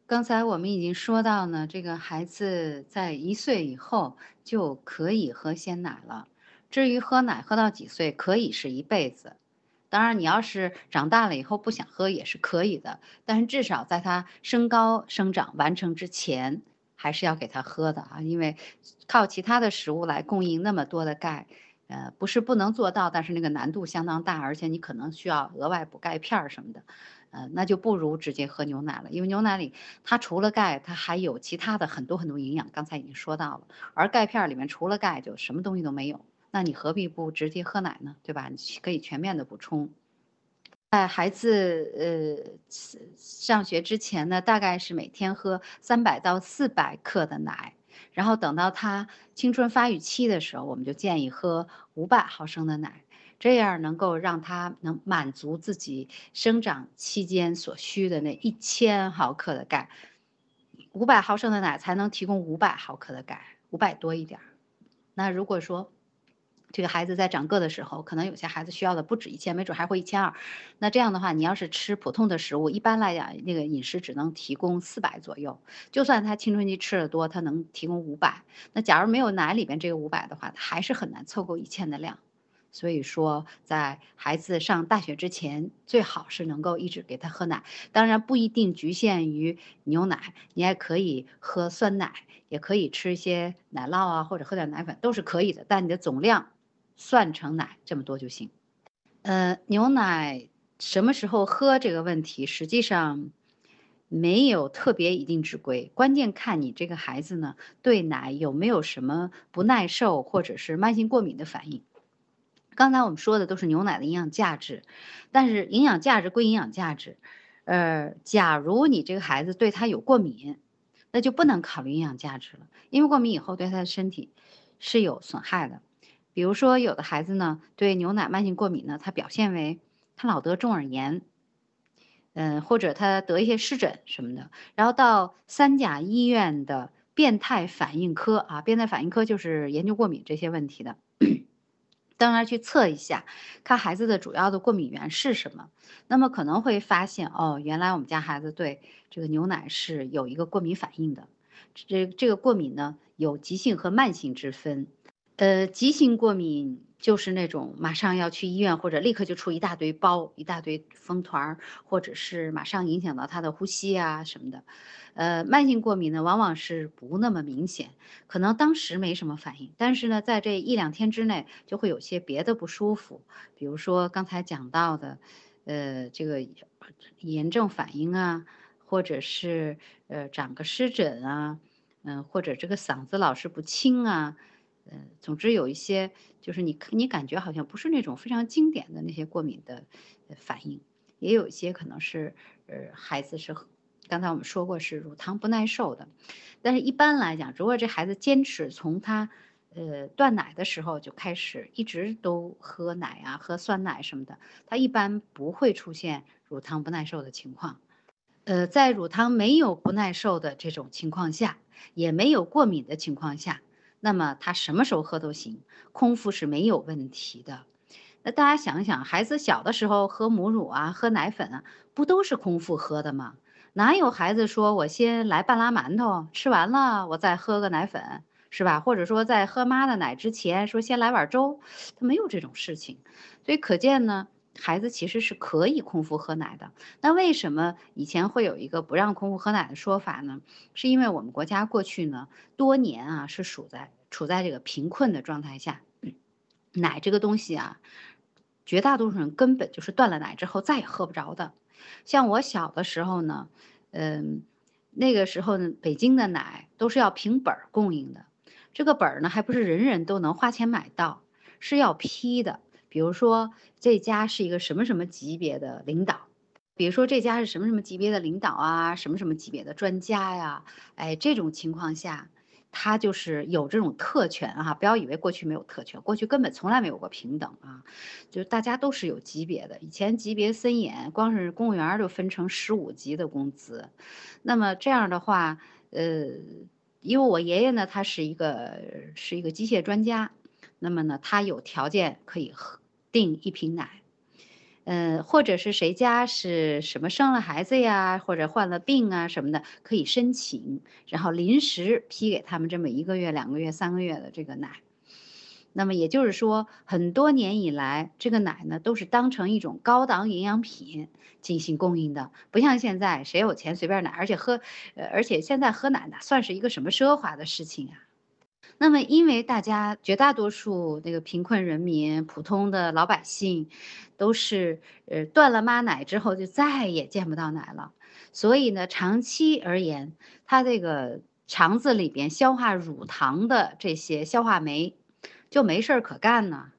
[0.06, 6.28] 刚才我们已经说到呢，这个孩子在一岁以后就可以喝鲜奶了。
[6.70, 9.36] 至于喝奶喝到几岁，可以是一辈子。
[9.88, 16.62] 当然，你要是长大了以后不想喝也是可以的，但是至少在他身高生长完成之前，
[16.96, 18.20] 还是要给他喝的啊。
[18.20, 18.56] 因为
[19.06, 21.46] 靠其他的食物来供应那么多的钙，
[21.86, 26.82] 呃，不是不能做到，但是那个难度相当大，而且你可能需要额外补钙片儿什么的。
[27.30, 29.72] 呃，那就不如直接喝牛奶了，因为牛奶里
[30.04, 33.62] 它除了钙，它还有其他的很多很多营养，刚才已经说到了。
[33.94, 36.24] 而钙片里面除了钙，就什么东西都没有。
[36.56, 38.16] 那你何必不直接喝奶呢？
[38.22, 38.48] 对吧？
[38.48, 39.90] 你可以全面的补充。
[40.90, 42.78] 在孩子呃
[43.18, 47.74] 上学之前呢，大概是每天喝三百到四百克的奶，
[48.14, 53.02] 然后等到他青春发育期的时候，我们就建议喝五百毫升的奶。
[53.38, 59.90] 这样能够让他能满足自己生长期间所需的那一千毫克的钙，
[60.92, 64.46] 五百毫升的奶才能提供五百毫克的钙，五百多一点儿。
[65.12, 65.92] 那如果说
[66.72, 70.34] 这个孩子在长个的时候，可能有些孩子需要的不止一千，没准还会一千二。
[70.78, 75.58] 那这样的话，你要是吃普通的食物，一般来讲，那个饮食只能提供四百左右。
[75.90, 78.42] 就算他青春期吃的多，他能提供五百。
[78.72, 82.18] 那假如没有奶里边这个五百的话，他还是很难凑够一千的量。
[82.72, 87.62] 所以说，在孩子上大学之前，最好是能够一直给他喝奶。
[87.90, 92.12] 当然不一定局限于牛奶，你还可以喝酸奶，
[92.50, 95.64] 也可以吃一些奶酪啊，或者喝点奶粉都是可以的。
[95.66, 96.48] 但你的总量
[96.96, 98.50] 算成奶这么多就行。
[99.22, 103.30] 呃，牛奶什么时候喝这个问题，实际上
[104.08, 111.82] 没有特别一定之规，关键看你这个孩子呢对奶有没有什么不耐受或者是慢性过敏的反应。
[112.74, 114.82] 刚才我们说的都是牛奶的营养价值，
[115.32, 117.16] 但是营养价值归营养价值，
[117.64, 120.58] 呃，假如你这个孩子对他有过敏，
[121.10, 124.30] 那就不能考虑营养价值了，因为过敏以后对他的身体
[124.78, 125.80] 是有损害的。
[126.36, 129.80] 比如说有的孩子呢对牛奶慢性过敏呢，他表现为
[130.16, 131.22] 他老得中耳炎，
[132.34, 140.96] 嗯，或者他得一些湿疹什么的，然后到三甲医院的变态反应科啊，变态反应科就是研究过敏这些问题的。
[142.18, 143.24] 当然去测一下，
[143.64, 145.70] 看孩子的主要的过敏源是什么。
[146.06, 151.28] 那么可能会发现，哦，原来我们家孩子对这个牛奶是有一个过敏反应的。
[151.74, 154.86] 这这个过敏呢，有急性和慢性之分。
[155.36, 164.64] 呃，急性过敏就是那种马上要去医院，或者立刻就出一大堆包、一大堆风团儿，或者是马上影响到他的呼吸啊什么的。
[165.12, 167.90] 呃，慢性过敏呢，往往是不那么明显，
[168.26, 173.22] 可能当时没什么反应，但是呢，在这一两天之内就会有些别的不舒服，
[173.54, 175.18] 比如说刚才讲到的，
[175.64, 176.40] 呃，这个
[177.20, 178.46] 炎症反应啊，
[178.86, 179.76] 或者是
[180.08, 181.58] 呃长个湿疹啊，
[182.04, 184.36] 嗯，或者这个嗓子老是不清啊。
[184.90, 189.84] 呃，总之有一些就是你你感觉好像不是那种非常经典的那些过敏的
[190.36, 190.80] 反应，
[191.18, 192.34] 也有一些可能是
[192.66, 193.54] 呃孩子是
[194.08, 196.08] 刚才我们说过是乳糖不耐受的，
[196.62, 199.28] 但是一般来讲，如果这孩子坚持从他
[199.74, 207.80] 呃断奶的时候就开始一直都喝奶啊喝酸奶什么的，他一般不会出现乳糖不耐受的情况。
[208.44, 211.58] 呃，在乳糖没有不耐受的这种情况下，
[211.94, 213.60] 也没有过敏的情况下。
[214.00, 217.64] 那么他什么时候喝都行，空腹是没有问题的。
[218.22, 223.34] 那大家想想，孩子小的时候喝母乳啊，喝奶粉啊，不都是空腹喝的吗？
[223.72, 228.80] 哪有孩子说我先来半拉馒头，吃完了我再喝个奶粉，是吧？
[228.80, 231.60] 或者说在喝妈的奶之前说先来碗粥，
[231.94, 232.98] 他没有这种事情。
[233.44, 236.72] 所以可见呢，孩子其实是可以空腹喝奶的。
[237.00, 240.40] 那为什么以前会有一个不让空腹喝奶的说法呢？
[240.74, 243.92] 是因为我们国家过去呢多年啊是属在。
[244.08, 245.82] 处在这个贫困的状态下，
[246.72, 247.80] 奶这个东西啊，
[248.64, 251.52] 绝大多数人根本就是断了奶之后再也喝不着的。
[252.04, 253.48] 像我小的时候呢，
[253.90, 254.42] 嗯，
[254.92, 258.24] 那个时候呢，北京的奶都是要凭本儿供应的，
[258.72, 261.20] 这个本儿呢还不是人人都能花钱买到，
[261.58, 262.60] 是要批的。
[262.96, 266.28] 比如说这家是一个什么什么级别的领导，
[266.76, 272.30] 比如说这家是什么什么级别的领导啊，什么什么级别的专家呀，哎，这种情况下。
[272.78, 274.74] 他就是有这种特权啊！
[274.74, 277.82] 不要以为过去没有特权，过去根本从来没有过平等啊！
[278.30, 283.88] 就是大家都是有级别的，以前级别森严，光是公务员就分成十五级的工资。
[284.42, 285.58] 那么这样的话，
[285.90, 286.26] 呃，
[287.00, 288.78] 因为我爷爷呢，他是一个
[289.14, 290.32] 是一个机械专家，
[290.78, 292.78] 那么呢，他有条件可以喝
[293.12, 294.02] 订一瓶奶，
[294.84, 304.80] 嗯，或者是谁家是什么生了孩子呀，或者患了病啊什么的，可以申请，然后临时批给他们这么一个月、两个月、三个月的这个奶。
[305.72, 311.08] 那么也就是说，很多年以来，这个奶呢都是当成一种高档营养品
[311.42, 314.60] 进行供应的，不像现在谁有钱随便奶，而且喝，
[314.94, 318.05] 呃，而且现在喝奶呢算是一个什么奢华的事情啊？
[318.78, 323.70] 那么，因为大家绝大多数那个贫困人民、普通的老百姓，
[324.18, 327.92] 都是呃断了妈奶之后就再也见不到奶了，
[328.32, 330.12] 所以呢，长期而言，
[330.44, 334.94] 他这个肠子里边消化乳糖的这些消化酶
[335.48, 336.72] 就没事儿可干呢。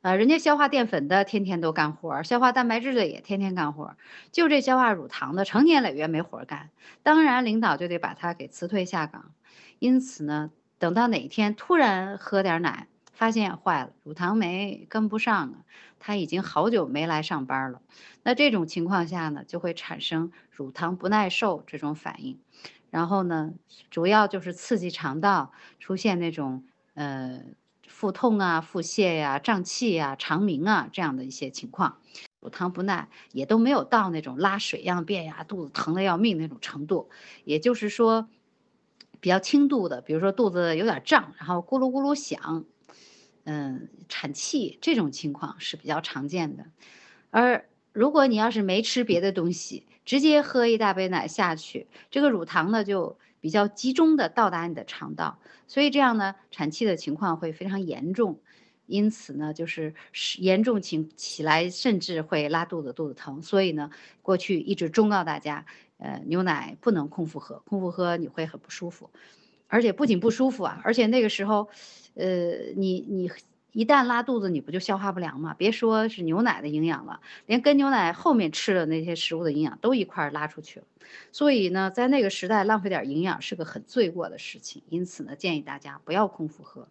[0.00, 3.96] 呃，人家消化淀粉的天天都干活，消化蛋白质的也天天干活，
[4.32, 6.70] 就这消化乳糖的成年累月没活干。
[7.02, 9.32] 当然，领导就得把他给辞退下岗。
[9.78, 10.50] 因此呢。
[10.78, 15.64] 等到哪天突然喝点奶，发现坏了，乳糖酶跟不上了，
[15.98, 17.80] 他已经好久没来上班了。
[18.22, 22.38] 那这种情况下呢，就会产生乳糖不耐受这种反应，
[22.90, 23.52] 然后呢，
[23.90, 27.40] 主要就是刺激肠道，出现那种呃
[27.88, 32.00] 腹痛啊、腹泻呀、胀气呀、肠鸣啊这样的一些情况。
[32.40, 37.08] 乳糖不耐也都没有到那种拉水样便呀、肚子疼的要命那种程度，
[37.44, 38.28] 也就是说。
[39.26, 42.64] 比较轻度的，比如说肚子有点胀，然后咕噜咕噜响，
[43.42, 46.66] 嗯，产气这种情况是比较常见的。
[47.30, 58.38] 而如果你要是没吃别的东西，直接喝一大杯奶下去，这个乳糖呢就比较集中的到达你的肠道，所以这样呢，产气的情况会非常严重。
[58.86, 59.92] 因此呢，就是
[60.38, 63.42] 严重情起来，甚至会拉肚子、肚子疼。
[63.42, 63.90] 所以呢，
[64.22, 65.66] 过去一直忠告大家。
[65.98, 69.10] 呃，牛奶不能空腹喝，空腹喝你会很不舒服，
[69.68, 71.68] 而且不仅不舒服啊，而且那个时候，
[72.14, 73.30] 呃，你你
[73.72, 75.54] 一旦拉肚子，你不就消化不良吗？
[75.54, 80.86] 别说是牛奶的营养了，连跟牛奶后面吃的那些食物的营养都一块拉出去了。
[81.32, 84.82] 所以呢，在那个时代浪费点营养是个很罪过的事情。
[84.88, 86.88] 因此呢，建议大家不要空腹喝。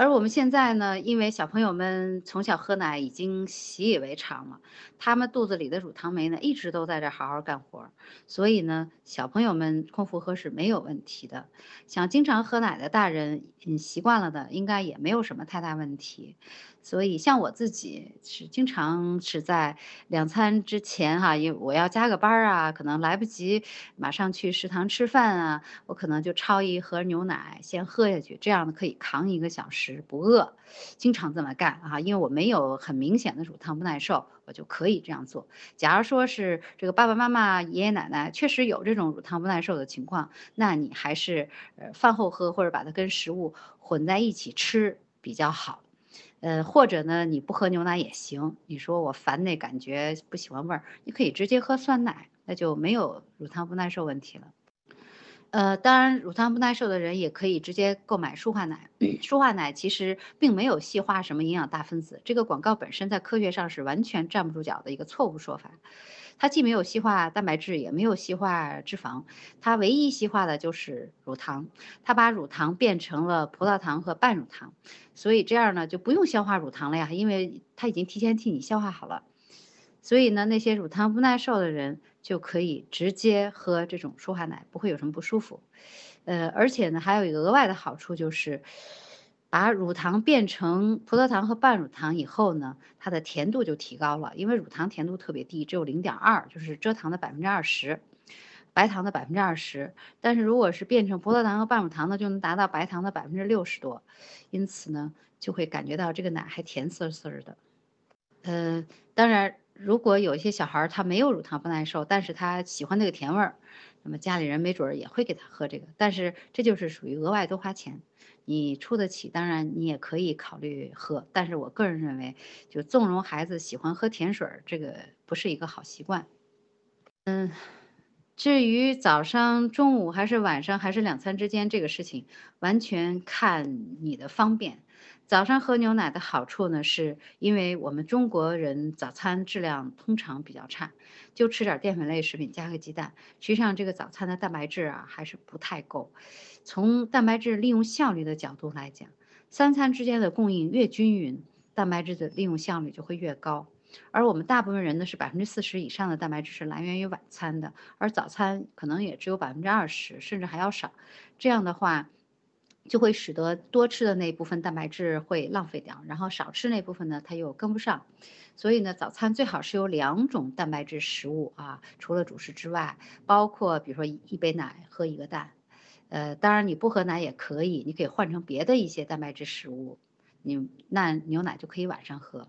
[0.00, 4.58] 而我们现在呢，因为小朋友们从小喝奶已经习以为常了，
[4.98, 7.90] 他们肚子里的乳糖酶呢一直都在这好好干活，
[8.26, 11.48] 所以呢，小朋友们空腹喝是没有问题的。
[11.86, 16.38] 想经常喝奶的大人，嗯，习惯了的，应该也没有什么太大问题。
[16.82, 19.76] 所以，像我自己是经常是在
[20.08, 23.62] 两餐之前哈，因为我要加个班啊，可能来不及
[23.96, 30.56] 马上去食堂吃饭啊，我可能就焯一盒牛奶先喝下去，这样呢可以扛一个小时不饿。
[30.96, 35.48] 经常这么干啊，因为我没有很明显的乳糖不耐受，我就可以这样做。
[35.76, 45.82] 假如说是这个爸爸妈妈、爷爷奶奶确实有这种乳糖不耐受的情况，那你还是呃饭后喝或者把它跟食物混在一起吃比较好。
[46.40, 48.56] 呃，或者呢，你不喝牛奶也行。
[48.66, 54.46] 你说我烦那感觉，不喜欢味儿，你可以直接喝酸奶，那就没有乳糖不耐受问题了。
[55.50, 58.88] 呃，当然，乳糖不耐受的人也可以直接购买舒化奶。
[59.20, 65.72] 舒化奶其实并没有细化什么营养大分子，这个广告本身在科学上是完全站不住脚的一个错误说法。
[66.38, 69.24] 它既没有细化蛋白质，也没有细化脂肪，
[69.60, 71.66] 它唯一细化的就是乳糖。
[72.04, 74.72] 它把乳糖变成了葡萄糖和半乳糖，
[75.16, 79.24] 所以这样呢就不用消化乳糖了呀，因为它已经提前替你消化好了。
[80.02, 85.60] 所以呢，那些乳糖不耐受的人就可以直接喝这种舒化奶，不会有什么不舒服。
[86.24, 88.62] 呃，而且呢，还有一个额外的好处就是。
[89.52, 98.00] 把乳糖变成葡萄糖和半乳糖以后呢，它的甜度就提高了，因为乳糖甜度特别低，只有零点二，就是蔗糖的百分之二十，
[98.72, 99.92] 白糖的百分之二十。
[100.20, 104.04] 但是如果是变成葡萄糖和半乳糖呢，就能达到白糖的百分之六十多，
[104.50, 107.56] 因此呢，就会感觉到这个奶还甜丝丝的。
[108.42, 113.56] 呃，当然，如果有一些小孩他没有乳糖不耐受，但是他喜欢那个甜味儿，
[114.02, 118.02] 那么家里人没准儿也会给他喝这个，但是这就是属于额外多花钱。
[118.44, 122.36] 你出得起，当然你也可以考虑喝，但是我个人认为，
[122.68, 126.26] 就纵容孩子喜欢喝甜水儿，这个不是一个好习惯。
[127.24, 127.50] 嗯，
[128.36, 132.26] 至于早上、中午还是晚上还是两餐之间这个事情，
[132.60, 134.82] 完全看你的方便。
[135.30, 140.90] 早上喝牛奶的好处呢，是因为我们中国人早餐质量通常比较差，
[141.36, 146.12] 就吃点淀粉类食品加个鸡蛋，实际上这个早餐的蛋白质啊还是不太够。
[146.64, 149.08] 从蛋白质利用效率的角度来讲，
[149.50, 153.68] 三餐之间的供应越均匀，蛋白质的利用效率就会越高。
[154.10, 160.92] 而我们大部分人呢是百分之四十以上的蛋白质是来源于晚餐的，而早餐可能也只有百分之二十，甚至还要少。
[161.38, 162.08] 这样的话。
[162.88, 168.06] 就会使得多吃的那部分蛋白质会浪费掉，然后少吃那部分呢，它又跟不上。
[168.56, 175.50] 所以呢，早餐最好是有两种蛋白质食物啊，除了主食之外，包括比如说一杯奶和一个蛋。
[176.08, 179.98] 呃，当然你不喝奶也可以，你可以换成别的一些蛋白质食物，
[180.42, 182.48] 你那牛奶就可以晚上喝。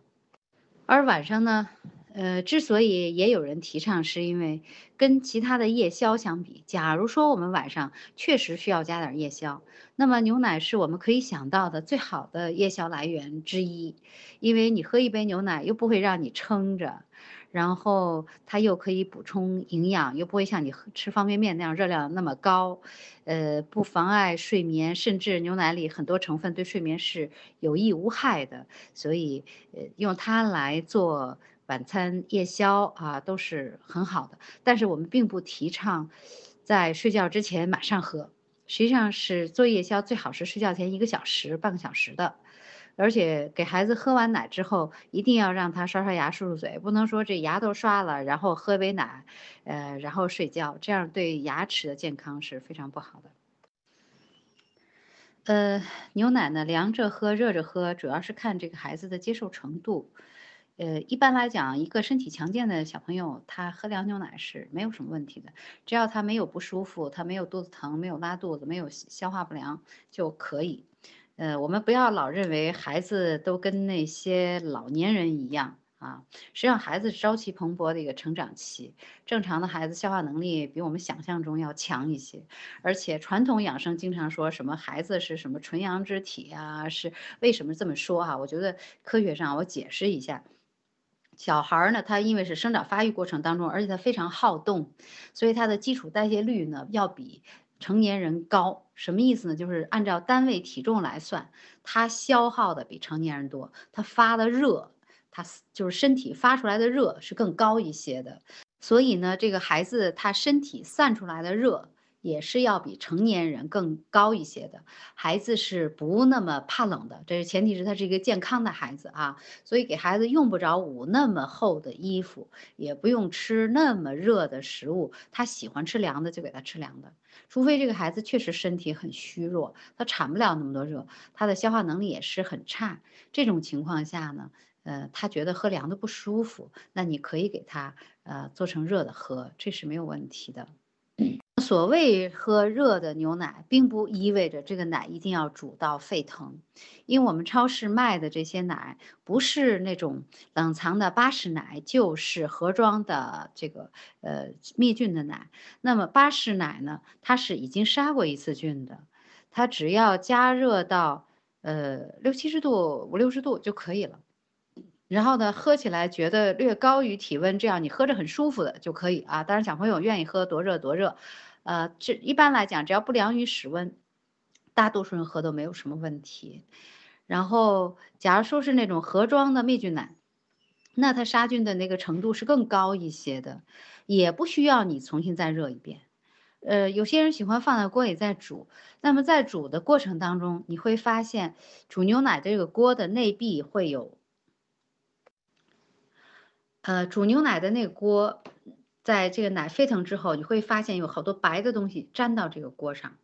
[0.88, 1.70] 而晚上呢？
[2.14, 4.62] 呃，之所以也有人提倡，是因为
[4.98, 9.62] 跟其他的夜宵相比，假如说我们晚上确实需要加点夜宵，
[9.96, 13.96] 那么牛奶是我们可以想到的最好的夜宵来源之一，
[14.40, 17.04] 因为你喝一杯牛奶又不会让你撑着。
[17.52, 22.80] 然后它又可以补充营养，又不会像你吃方便面那样热量那么高，
[23.26, 29.44] 呃，不妨碍睡眠，甚至牛奶里很多成分对睡眠是有益无害的，所以
[29.74, 31.40] 呃用它来做
[31.72, 34.38] 晚餐夜宵啊都是很好的。
[34.62, 36.10] 但是我们并不提倡
[36.66, 38.30] 在睡觉之前马上喝，
[38.68, 42.36] 实际上是做夜宵最好是睡觉前一个小时、半个小时的。
[42.98, 49.24] 而且给孩子喝完奶之后，一定要让他刷刷牙、漱漱嘴，不能说这牙都刷了，然后喝杯奶，
[49.64, 53.32] 呃，然后睡觉，这样对牙齿的健康是非常不好的。
[55.46, 55.82] 呃，
[56.14, 60.12] 牛奶呢，凉着喝、热着喝，主要是看这个孩子的接受程度。
[60.82, 65.54] 呃，一般来讲，一个身体强健的小朋友，他喝凉牛奶是没有什么问题的，
[65.86, 70.88] 只要他没有不舒服，他没有肚子疼、没有拉肚子、没有消化不良就可以。
[71.36, 78.96] 呃，我们不要老认为孩子都跟那些老年人一样啊，实际上孩子朝气蓬勃的一个成长期，
[79.28, 82.48] 正常的孩子消化能力比我们想象中要强一些，
[82.82, 88.36] 而且传统养生经常说什么孩子是什么纯阳之体啊，是为什么这么说哈？
[88.40, 90.44] 我觉得科学上我解释一下，
[91.38, 94.92] 小孩呢，他因为是生长发育过程当中，而且他非常好动，
[95.34, 97.42] 所以他的基础代谢率呢要比。
[97.80, 99.56] 成年人高什么意思呢？
[99.56, 101.50] 就是按照单位体重来算，
[101.82, 104.92] 他消耗的比成年人多，他发的热，
[105.32, 108.40] 他就是身体发出来的热是更高一些的。
[108.80, 111.90] 所以呢，这个孩子他身体散出来的热。
[112.22, 114.84] 也是要比成年人更高一些的，
[115.16, 127.14] 孩子是不那么怕冷的，这是前提是他是一个健康的孩子啊，所以给孩子用不着捂那么厚的衣服，也不用吃那么热的食物，他喜欢吃凉的就给他吃凉的，
[127.50, 133.02] 除非这个孩子确实身体很虚弱，他产不了那么多热，他的消化能力也是很差，
[133.32, 134.52] 这种情况下呢，
[134.84, 140.68] 呃，他觉得喝凉的不舒服，那你可以给他呃做成热的喝，这是没有问题的。
[141.62, 146.60] 所谓喝热的牛奶，并不意味着这个奶一定要煮到沸腾，
[147.06, 153.92] 因为我们超市卖的这些奶不是那种冷藏的巴氏奶，就是盒装的这个
[154.22, 155.50] 呃灭菌的奶。
[155.80, 159.00] 那么巴氏奶呢，它是已经杀过一次菌的，
[159.52, 161.28] 它只要加热到
[161.62, 164.20] 呃六七十度、五六十度就可以了。
[165.08, 169.44] 然后呢，喝起来觉得略高于体温，这样你喝着很舒服的就可以啊。
[169.44, 171.18] 当然，小朋友愿意喝多热多热。
[171.64, 173.96] 呃，这一般来讲，只要不凉于室温，
[174.74, 176.66] 大多数人喝都没有什么问题。
[177.28, 180.16] 然后，假如说是那种盒装的灭菌奶，
[180.96, 183.62] 那它杀菌的那个程度是更高一些的，
[184.06, 186.02] 也不需要你重新再热一遍。
[186.62, 188.68] 呃，有些人喜欢放在锅里再煮，
[189.00, 191.56] 那么在煮的过程当中，你会发现
[191.90, 194.18] 煮牛奶这个锅的内壁会有，
[196.82, 198.44] 呃，煮牛奶的那个锅。
[199.04, 203.18] 在这个奶沸腾之后，你会发现有好多白的东西粘到这个锅上，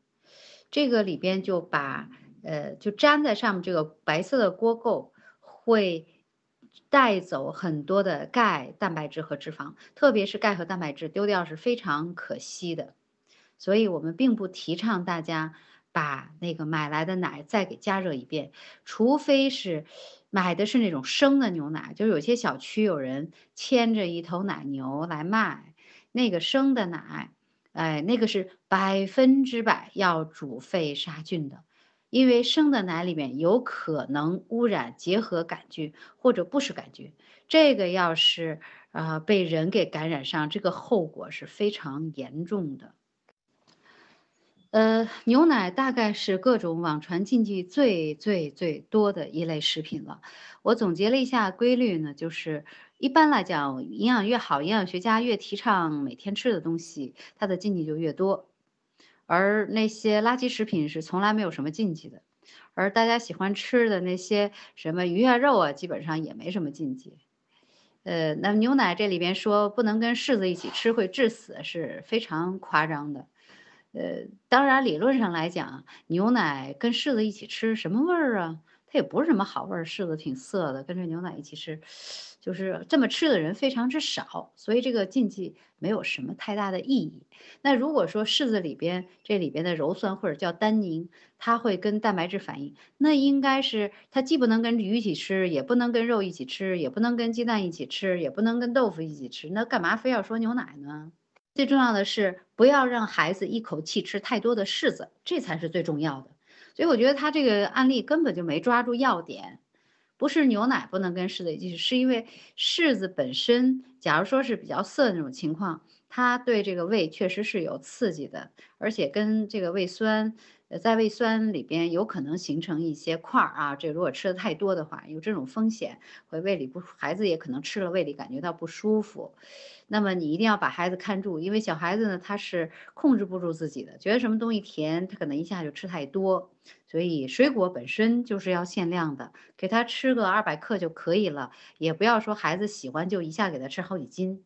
[0.72, 2.10] 这个里边就把
[2.44, 6.08] 呃就粘在上面这个白色的锅垢会
[6.90, 12.96] 带走很多的钙、蛋白质和脂肪，特别是钙和蛋白质丢掉是非常可惜的，
[13.58, 15.54] 所以我们并不提倡大家
[15.92, 18.52] 把那个买来的奶再给加热一遍，
[18.84, 19.86] 除非是。
[20.30, 25.74] 买的是那种生的牛奶，就是有些小区有人牵着一头奶牛来卖，
[26.12, 27.32] 那个生的奶，
[27.72, 31.64] 哎，那个是百分之百要煮沸杀菌的，
[32.10, 37.14] 因为生的奶里面有可能污染结合杆菌或者不是杆菌，
[37.48, 38.60] 这个要是
[38.92, 42.94] 啊被人给感染上，这个后果是非常严重的。
[44.78, 50.22] 呃，牛奶大概是各种网传禁忌最最最多的一类食品了。
[50.62, 52.64] 我总结了一下规律呢，就是
[53.00, 58.48] 一般来讲，营养越好，营养学家越提倡每天吃的东西，它的禁忌就越多。
[59.26, 62.22] 而那些垃圾食品是从来没有什么禁忌的，
[62.76, 67.18] 而大家喜欢吃的那些什么鱼啊肉啊，基本上也没什么禁忌。
[68.04, 73.26] 呃，那牛奶这里边说不能跟柿子一起吃会致死，是非常夸张的。
[73.98, 78.60] 呃，当然理论上来讲，牛奶跟柿子一起吃什么味儿啊？
[78.86, 81.82] 它也不是什么好味儿，柿子挺涩的，跟着牛奶一起吃，
[82.40, 87.24] 就是这么吃的人非常之少，所以这个禁忌没有什么太大的意义。
[87.64, 101.12] 那如果说柿子里边这里边的鞣酸或者叫单宁，它会跟蛋白质反应，那应该是它既不能跟鱼一起吃，也不能跟肉一起吃，也不能跟鸡蛋一起吃，也不能跟豆腐一起吃，那干嘛非要说牛奶呢？
[101.58, 106.30] 最重要的是不要让孩子一口气吃太多的柿子，这才是最重要的。
[106.76, 109.58] 所以我觉得他这个案例根本就没抓住要点，
[110.18, 120.36] 不是牛奶不能跟柿子一起吃，是因为柿子本身，假如说是比较涩的那种情况，它对这个胃确实是有刺激的，而且跟这个胃酸，
[120.82, 129.34] 在胃酸里边有可能形成一些块儿啊，这如果吃的太多的话，有这种风险，会胃里不，孩子也可能吃了胃里感觉到不舒服。
[129.88, 136.52] 那么你一定要把孩子看住，因为小孩子呢，他是控制不住自己的，觉得什么东西甜，他可能一下就吃太多。
[136.86, 144.44] 所以水果本身就是要限量的，给他吃个二百克就可以了，也不要说孩子喜欢就一下给他吃好几斤。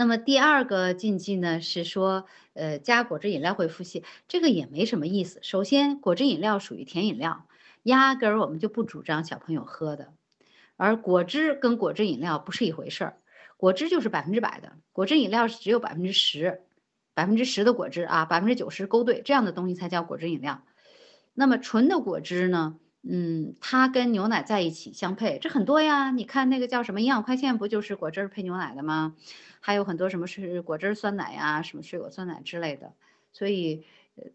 [0.00, 2.24] 那么第二个禁忌呢，是说，
[2.54, 5.40] 呃，加果汁饮料会腹泻，这个也没什么意思。
[5.42, 7.46] 首先，果汁饮料属于甜饮料，
[7.82, 10.14] 压根儿我们就不主张小朋友喝的，
[10.78, 13.18] 而果汁跟果汁饮料不是一回事儿。
[13.58, 16.62] 果汁就是百分之百的，果汁饮料是只有百分之十，
[17.12, 20.62] 百分之十的果汁啊，百分之九十勾兑，这样的东西才叫果汁饮料。
[21.34, 22.78] 那么纯的果汁呢？
[23.02, 26.10] 嗯，它跟牛奶在一起相配，这很多呀。
[26.10, 29.16] 你看那个叫什么营养快线，不就是果汁配牛奶的吗？
[29.60, 32.92] 还有很多什么是果汁酸奶呀，什么水果酸奶之类的。
[33.32, 33.84] 所以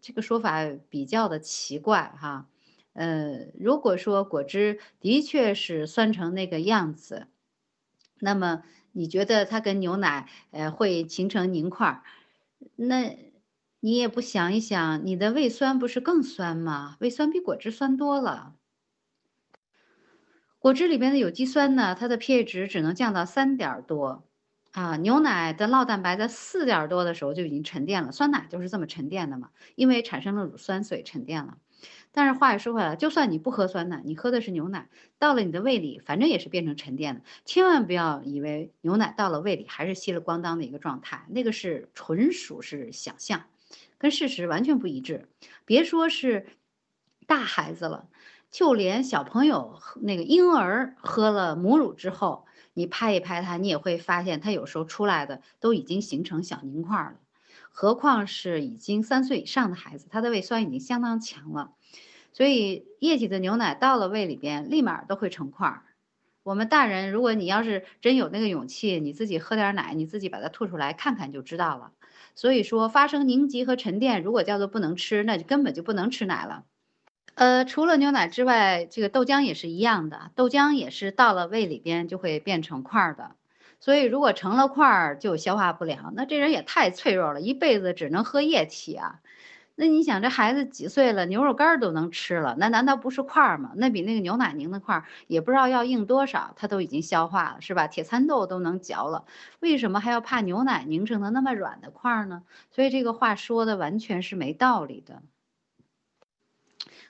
[0.00, 2.48] 这个说法比较的奇怪哈。
[2.92, 7.28] 呃，如果说果汁的确是酸成那个样子，
[8.20, 8.62] 那么。
[8.98, 12.02] 你觉得它跟牛奶，呃，会形成凝块？
[12.76, 13.14] 那
[13.80, 16.96] 你也不想一想，你的胃酸不是更酸吗？
[17.00, 18.55] 胃酸比果汁酸多了。
[20.66, 24.24] 果汁里边的有机酸呢，它的 pH 值只能降到三点多，
[24.72, 31.58] 啊，牛奶的酪蛋白在四点多的时候就已经沉淀了，酸奶就是这么沉淀的嘛，因为产生了乳酸，所以沉淀了。
[32.10, 34.88] 但是话又说回来，就算你不喝酸奶，你喝的是牛奶，
[35.20, 37.20] 到了你的胃里，反正也是变成沉淀的。
[37.44, 43.44] 千万不要以为牛奶到了胃里还是稀了咣当的一个状态，那个是纯属是想象，
[43.98, 45.28] 跟事实完全不一致。
[45.64, 46.44] 别说是
[47.28, 48.08] 大孩子了，
[48.50, 57.14] 就连小朋友那个婴儿喝了母乳之后，你拍一拍他，你也会发现他有时候出来的都已经形成小凝块了。
[57.70, 61.72] 何况是已经三岁以上的孩子，他的胃酸已经相当强了。
[62.32, 65.82] 所以液体的牛奶到了胃里边，立马都会成块儿。
[66.42, 71.92] 我们大人，如果你要是真有那个勇气，你自己喝点奶，你自己把它吐出来看看就知道了。
[72.34, 76.64] 所以说，发生凝集和沉淀，如果叫做不能吃，那就根本就不能吃奶了。
[77.36, 83.32] 呃，除了牛奶之外，这个豆浆也是一样的，豆浆也是到了胃里边就会变成块儿的。
[83.78, 89.20] 所以如果成了块儿就消化不了，那这人也太脆弱了，一辈子只能喝液体啊。
[89.74, 93.72] 那你想，这孩子几岁了，牛肉干都能吃了，那难道不是块儿吗？
[93.76, 97.86] 那比那个牛奶凝的块儿也不知道要硬多少，他都已经消化了，是吧？
[97.86, 99.26] 铁蚕豆都能嚼了，
[99.60, 102.44] 为什么还要怕牛奶凝成的那么软的块儿呢？
[102.70, 105.22] 所以这个话说的完全是没道理的。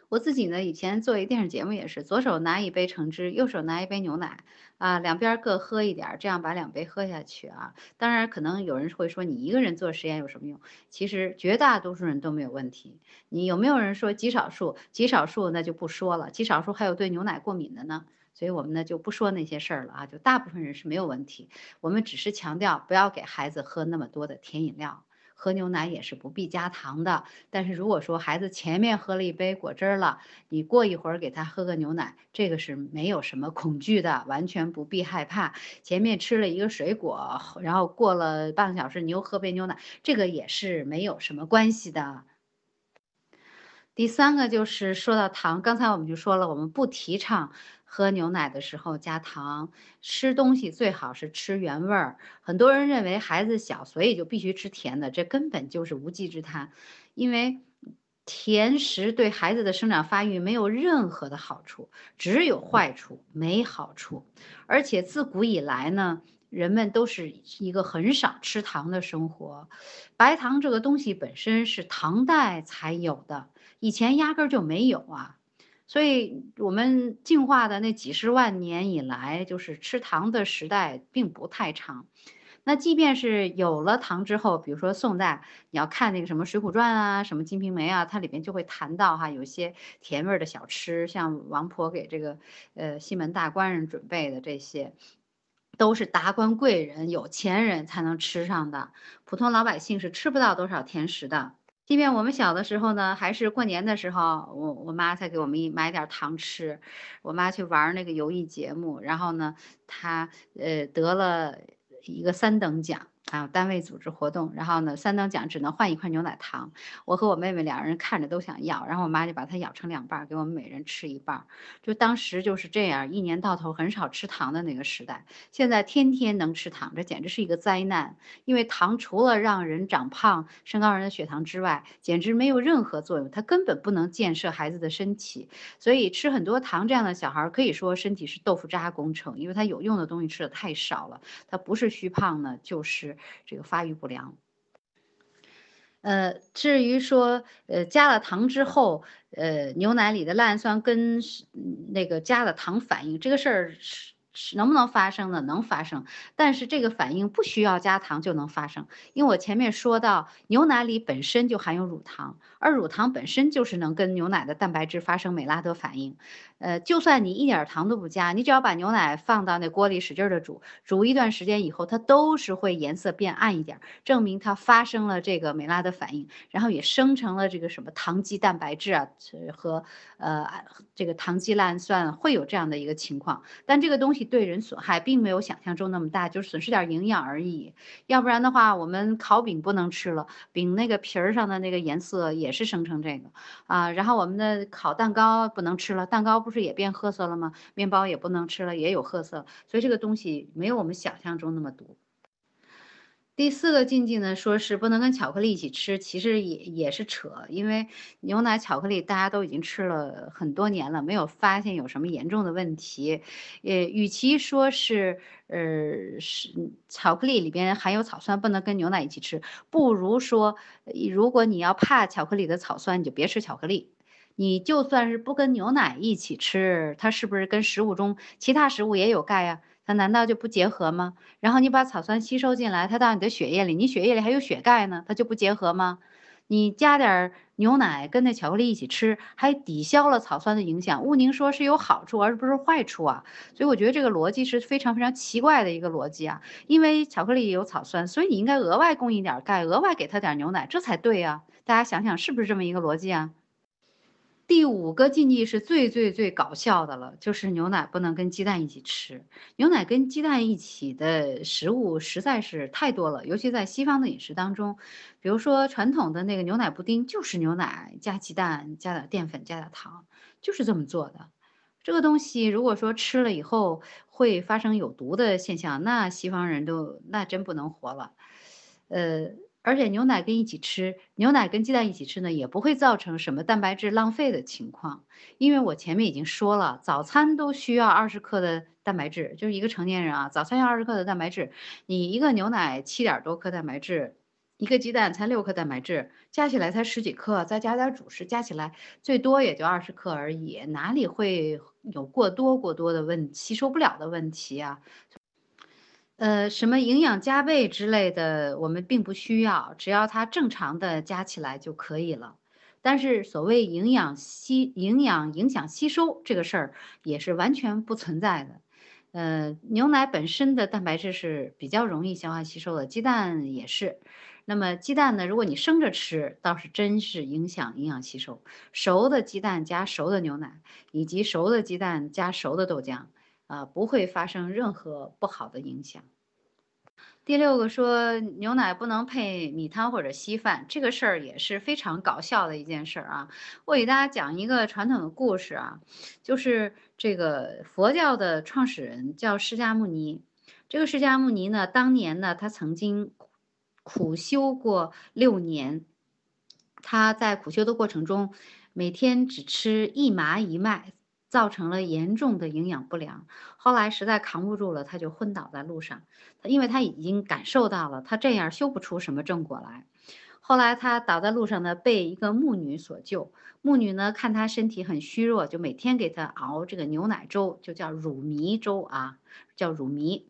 [0.08, 4.44] 我自己呢，以前做一电视节目也是，左手拿一杯橙汁，右手拿一杯牛奶，
[4.78, 7.74] 啊，两边各喝一点，这样把两杯喝下去啊。
[7.96, 10.60] 当然，可能有人会说，你一个人做实验有什么用？
[10.90, 13.00] 其实绝大多数人都没有问题。
[13.28, 14.76] 你有没有人说极少数？
[14.92, 18.04] 极少数那就不说了，极少数还有对牛奶过敏的呢。
[18.32, 21.48] 所以我们呢就不说那些事儿了啊，就大部分人是没有问题。
[21.80, 25.05] 我们只是强调不要给孩子喝那么多的甜饮料。
[25.38, 30.18] 喝牛奶也是不必加糖的，但是如果说孩子前面喝了一杯果汁了，
[30.48, 35.54] 你过一会儿给他喝个牛奶，这个是没有什么恐惧的，完全不必害怕。
[35.82, 42.24] 前面吃了一个水果，然后过了半个小时你又喝杯牛奶，这个也是没有什么关系的。
[43.94, 47.52] 第三个就是说到糖，刚才我们就说了，我们不提倡。
[47.88, 49.70] 喝牛奶的时候加糖，
[50.02, 52.18] 吃东西最好是吃原味儿。
[52.42, 56.72] 很多人认为孩子小，所以就必须吃甜的，这根本就是无稽之谈。
[57.14, 57.60] 因为
[58.26, 64.26] 甜食对孩子的生长发育没有任何的好处，只有坏处没好处。
[64.66, 69.68] 而且自古以来呢，人们都是一个很少吃糖的生活。
[70.16, 75.35] 白糖这个东西本身是唐代才有的，以前压根儿就没有啊。
[75.86, 82.06] 所以，我们进化的那几十万年以来，就是吃糖的时代并不太长。
[82.64, 92.38] 那即便是有了糖之后，比如说宋代，你要看那个什么《水浒传》啊，什么《金瓶梅》啊，它里边就会谈到哈，有些甜味儿的小吃，像王婆给这个
[92.74, 94.92] 呃西门大官人准备的这些，
[95.78, 98.90] 都是达官贵人、有钱人才能吃上的，
[99.24, 101.52] 普通老百姓是吃不到多少甜食的。
[101.86, 106.80] 即便我们小的时候呢，还是过年的时候，我我妈才给我们一买点糖吃。
[107.22, 109.54] 我妈去玩那个游艺节目，然后呢，
[109.86, 110.28] 她
[110.58, 111.56] 呃得了
[112.04, 113.06] 一个三等奖。
[113.32, 116.70] 啊，单位组织活动，然后呢，三等奖只能换一块牛奶糖。
[117.04, 121.44] 我和我妹妹两人看着都想要，然后我妈就把它咬成两半，给我们每人吃一半。
[121.82, 125.26] 就当时就是这样，一年到头很少吃糖的那个时代。
[125.50, 128.16] 现在天天能吃糖，这简直是一个灾难。
[128.44, 135.48] 因为糖除了让人长胖、升高人的血糖之外，简直没有任何作用，它根本不能建设孩子的身体。
[135.80, 141.20] 所以吃很多糖这样的小孩，可以说身体是豆腐渣工程，因为他有用的东西吃的太少了。
[141.48, 143.15] 他不是虚胖呢，就是。
[143.44, 144.36] 这个发育不良，
[146.00, 151.20] 呃，至于说，呃，加了糖之后，呃，牛奶里的赖氨酸跟
[151.88, 154.15] 那个加了糖反应，这个事儿是。
[154.54, 155.40] 能不能发生呢？
[155.40, 166.16] 能发生，但是这个反应不需要加糖就能发生，因为我前面说到，牛奶里本身就含有乳糖，而乳糖本身就是能跟牛奶的蛋白质发生美拉德反应。
[166.58, 179.08] 呃，就算你一点糖都不加，你只要把牛奶放到那锅里使劲的煮，煮一段时间以后，它都是会颜色变暗一点，证明它发生了这个美拉德反应，然后也生成了这个什么糖基蛋白质啊
[179.54, 179.84] 和
[180.16, 180.46] 呃
[180.94, 184.25] 这个糖基氨酸会有这样的一个情况，但这个东西。
[184.26, 187.72] 对人损害并没有想象中那么大，就是损失点营养而已。
[188.06, 193.30] 要不然的话，我们烤饼不能吃了，饼那个皮儿上的那个颜色也是生成这个
[193.66, 193.90] 啊。
[193.92, 197.52] 然后我们的烤蛋糕不能吃了，蛋糕不是也变褐色了吗？
[197.74, 199.46] 面包也不能吃了，也有褐色。
[199.66, 201.96] 所以这个东西没有我们想象中那么毒。
[203.36, 207.86] 第四个禁忌呢，说是不能跟巧克力一起吃，其实也也是扯，因为
[208.20, 213.20] 牛奶、巧克力大家都已经吃了很多年了，没有发现有什么严重的问题。
[213.62, 215.18] 呃，与其说是
[215.48, 216.48] 呃是
[216.88, 220.56] 巧克力里边含有草酸，不能跟牛奶一起吃，不如说，
[221.14, 223.92] 如果你要怕巧克力的草酸，你就别吃巧克力。
[224.38, 229.60] 你就算是不跟牛奶一起吃，它是不是跟食物中其他食物也有钙呀？
[229.86, 231.14] 它难道就不结合吗？
[231.40, 235.98] 然后你把草酸吸收进来，它到你的血液里，你血液里还有血钙呢，它就不结合吗？
[236.48, 241.02] 你加点牛奶跟那巧克力一起吃，还抵消了草酸的影响。
[241.02, 243.24] 毋宁说是有好处，而不是坏处啊。
[243.54, 246.40] 所以我觉得这个逻辑是非常非常奇怪的一个逻辑啊。
[246.68, 251.42] 因为巧克力有草酸，所以你应该额外供应点钙，额外给他点牛奶，这才对啊。
[251.64, 253.30] 大家想想是不是这么一个逻辑啊？
[254.46, 259.24] 第五个禁忌是最最最搞笑的了，就是牛奶不能跟鸡蛋一起吃。
[259.56, 264.76] 牛奶跟鸡蛋一起的食物实在是太多了，尤其在西方的饮食当中，
[265.20, 270.06] 比如说传统的那个牛奶布丁，就是牛奶加鸡蛋加点淀粉加点糖，
[270.40, 271.28] 就是这么做的。
[271.82, 278.12] 这个东西如果说吃了以后会发生有毒的现象，那西方人都那真不能活了。
[278.88, 279.30] 呃。
[279.66, 285.04] 而且牛奶跟一起吃，牛奶跟鸡蛋一起吃呢，也不会造成什么蛋白质浪费的情况。
[285.38, 291.50] 因为我前面已经说了，早餐都需要二十克的蛋白质，就是一个成年人啊，早餐要二十克的蛋白质。
[291.86, 294.16] 你一个牛奶七点多克蛋白质，
[294.56, 304.78] 一个鸡蛋才六克蛋白质，加起来才十几克，再加点主食，加起来最多也就二十克而已，哪里会有过多过多的问吸收不了的问题啊？
[306.18, 312.36] 呃，什么营养加倍之类的，我们并不需要，只要它正常的加起来就可以了。
[312.80, 318.60] 但是所谓营养吸、营养影响吸收这个事儿，也是完全不存在的。
[319.12, 323.98] 呃，牛奶本身的蛋白质是比较容易消化吸收的，鸡蛋也是。
[324.46, 328.42] 那么鸡蛋呢，如果你生着吃，倒是真是影响营养吸收。
[328.72, 330.60] 熟的鸡蛋加熟的牛奶，
[330.92, 333.06] 以及熟的鸡蛋加熟的豆浆。
[333.46, 336.02] 啊，不会发生任何不好的影响。
[337.24, 343.28] 第六个说牛奶不能配米汤或者稀饭，这个事儿也是非常搞笑的一件事儿啊。
[343.64, 345.80] 我给大家讲一个传统的故事啊，
[346.22, 350.22] 就是这个佛教的创始人叫释迦牟尼。
[350.68, 353.10] 这个释迦牟尼呢，当年呢，他曾经
[353.82, 355.84] 苦修过六年，
[356.80, 358.32] 他在苦修的过程中，
[358.72, 360.92] 每天只吃一麻一麦。
[361.28, 366.02] 造成了严重的营养不良，后来实在扛不住了，他就昏倒在路上。
[366.40, 369.86] 他因为他已经感受到了，他这样修不出什么正果来。
[370.40, 373.32] 后来他倒在路上呢，被一个牧女所救。
[373.62, 379.18] 牧女呢看他身体很虚弱，就每天给他熬这个牛奶粥，就叫乳糜粥啊，
[379.56, 380.22] 叫乳糜。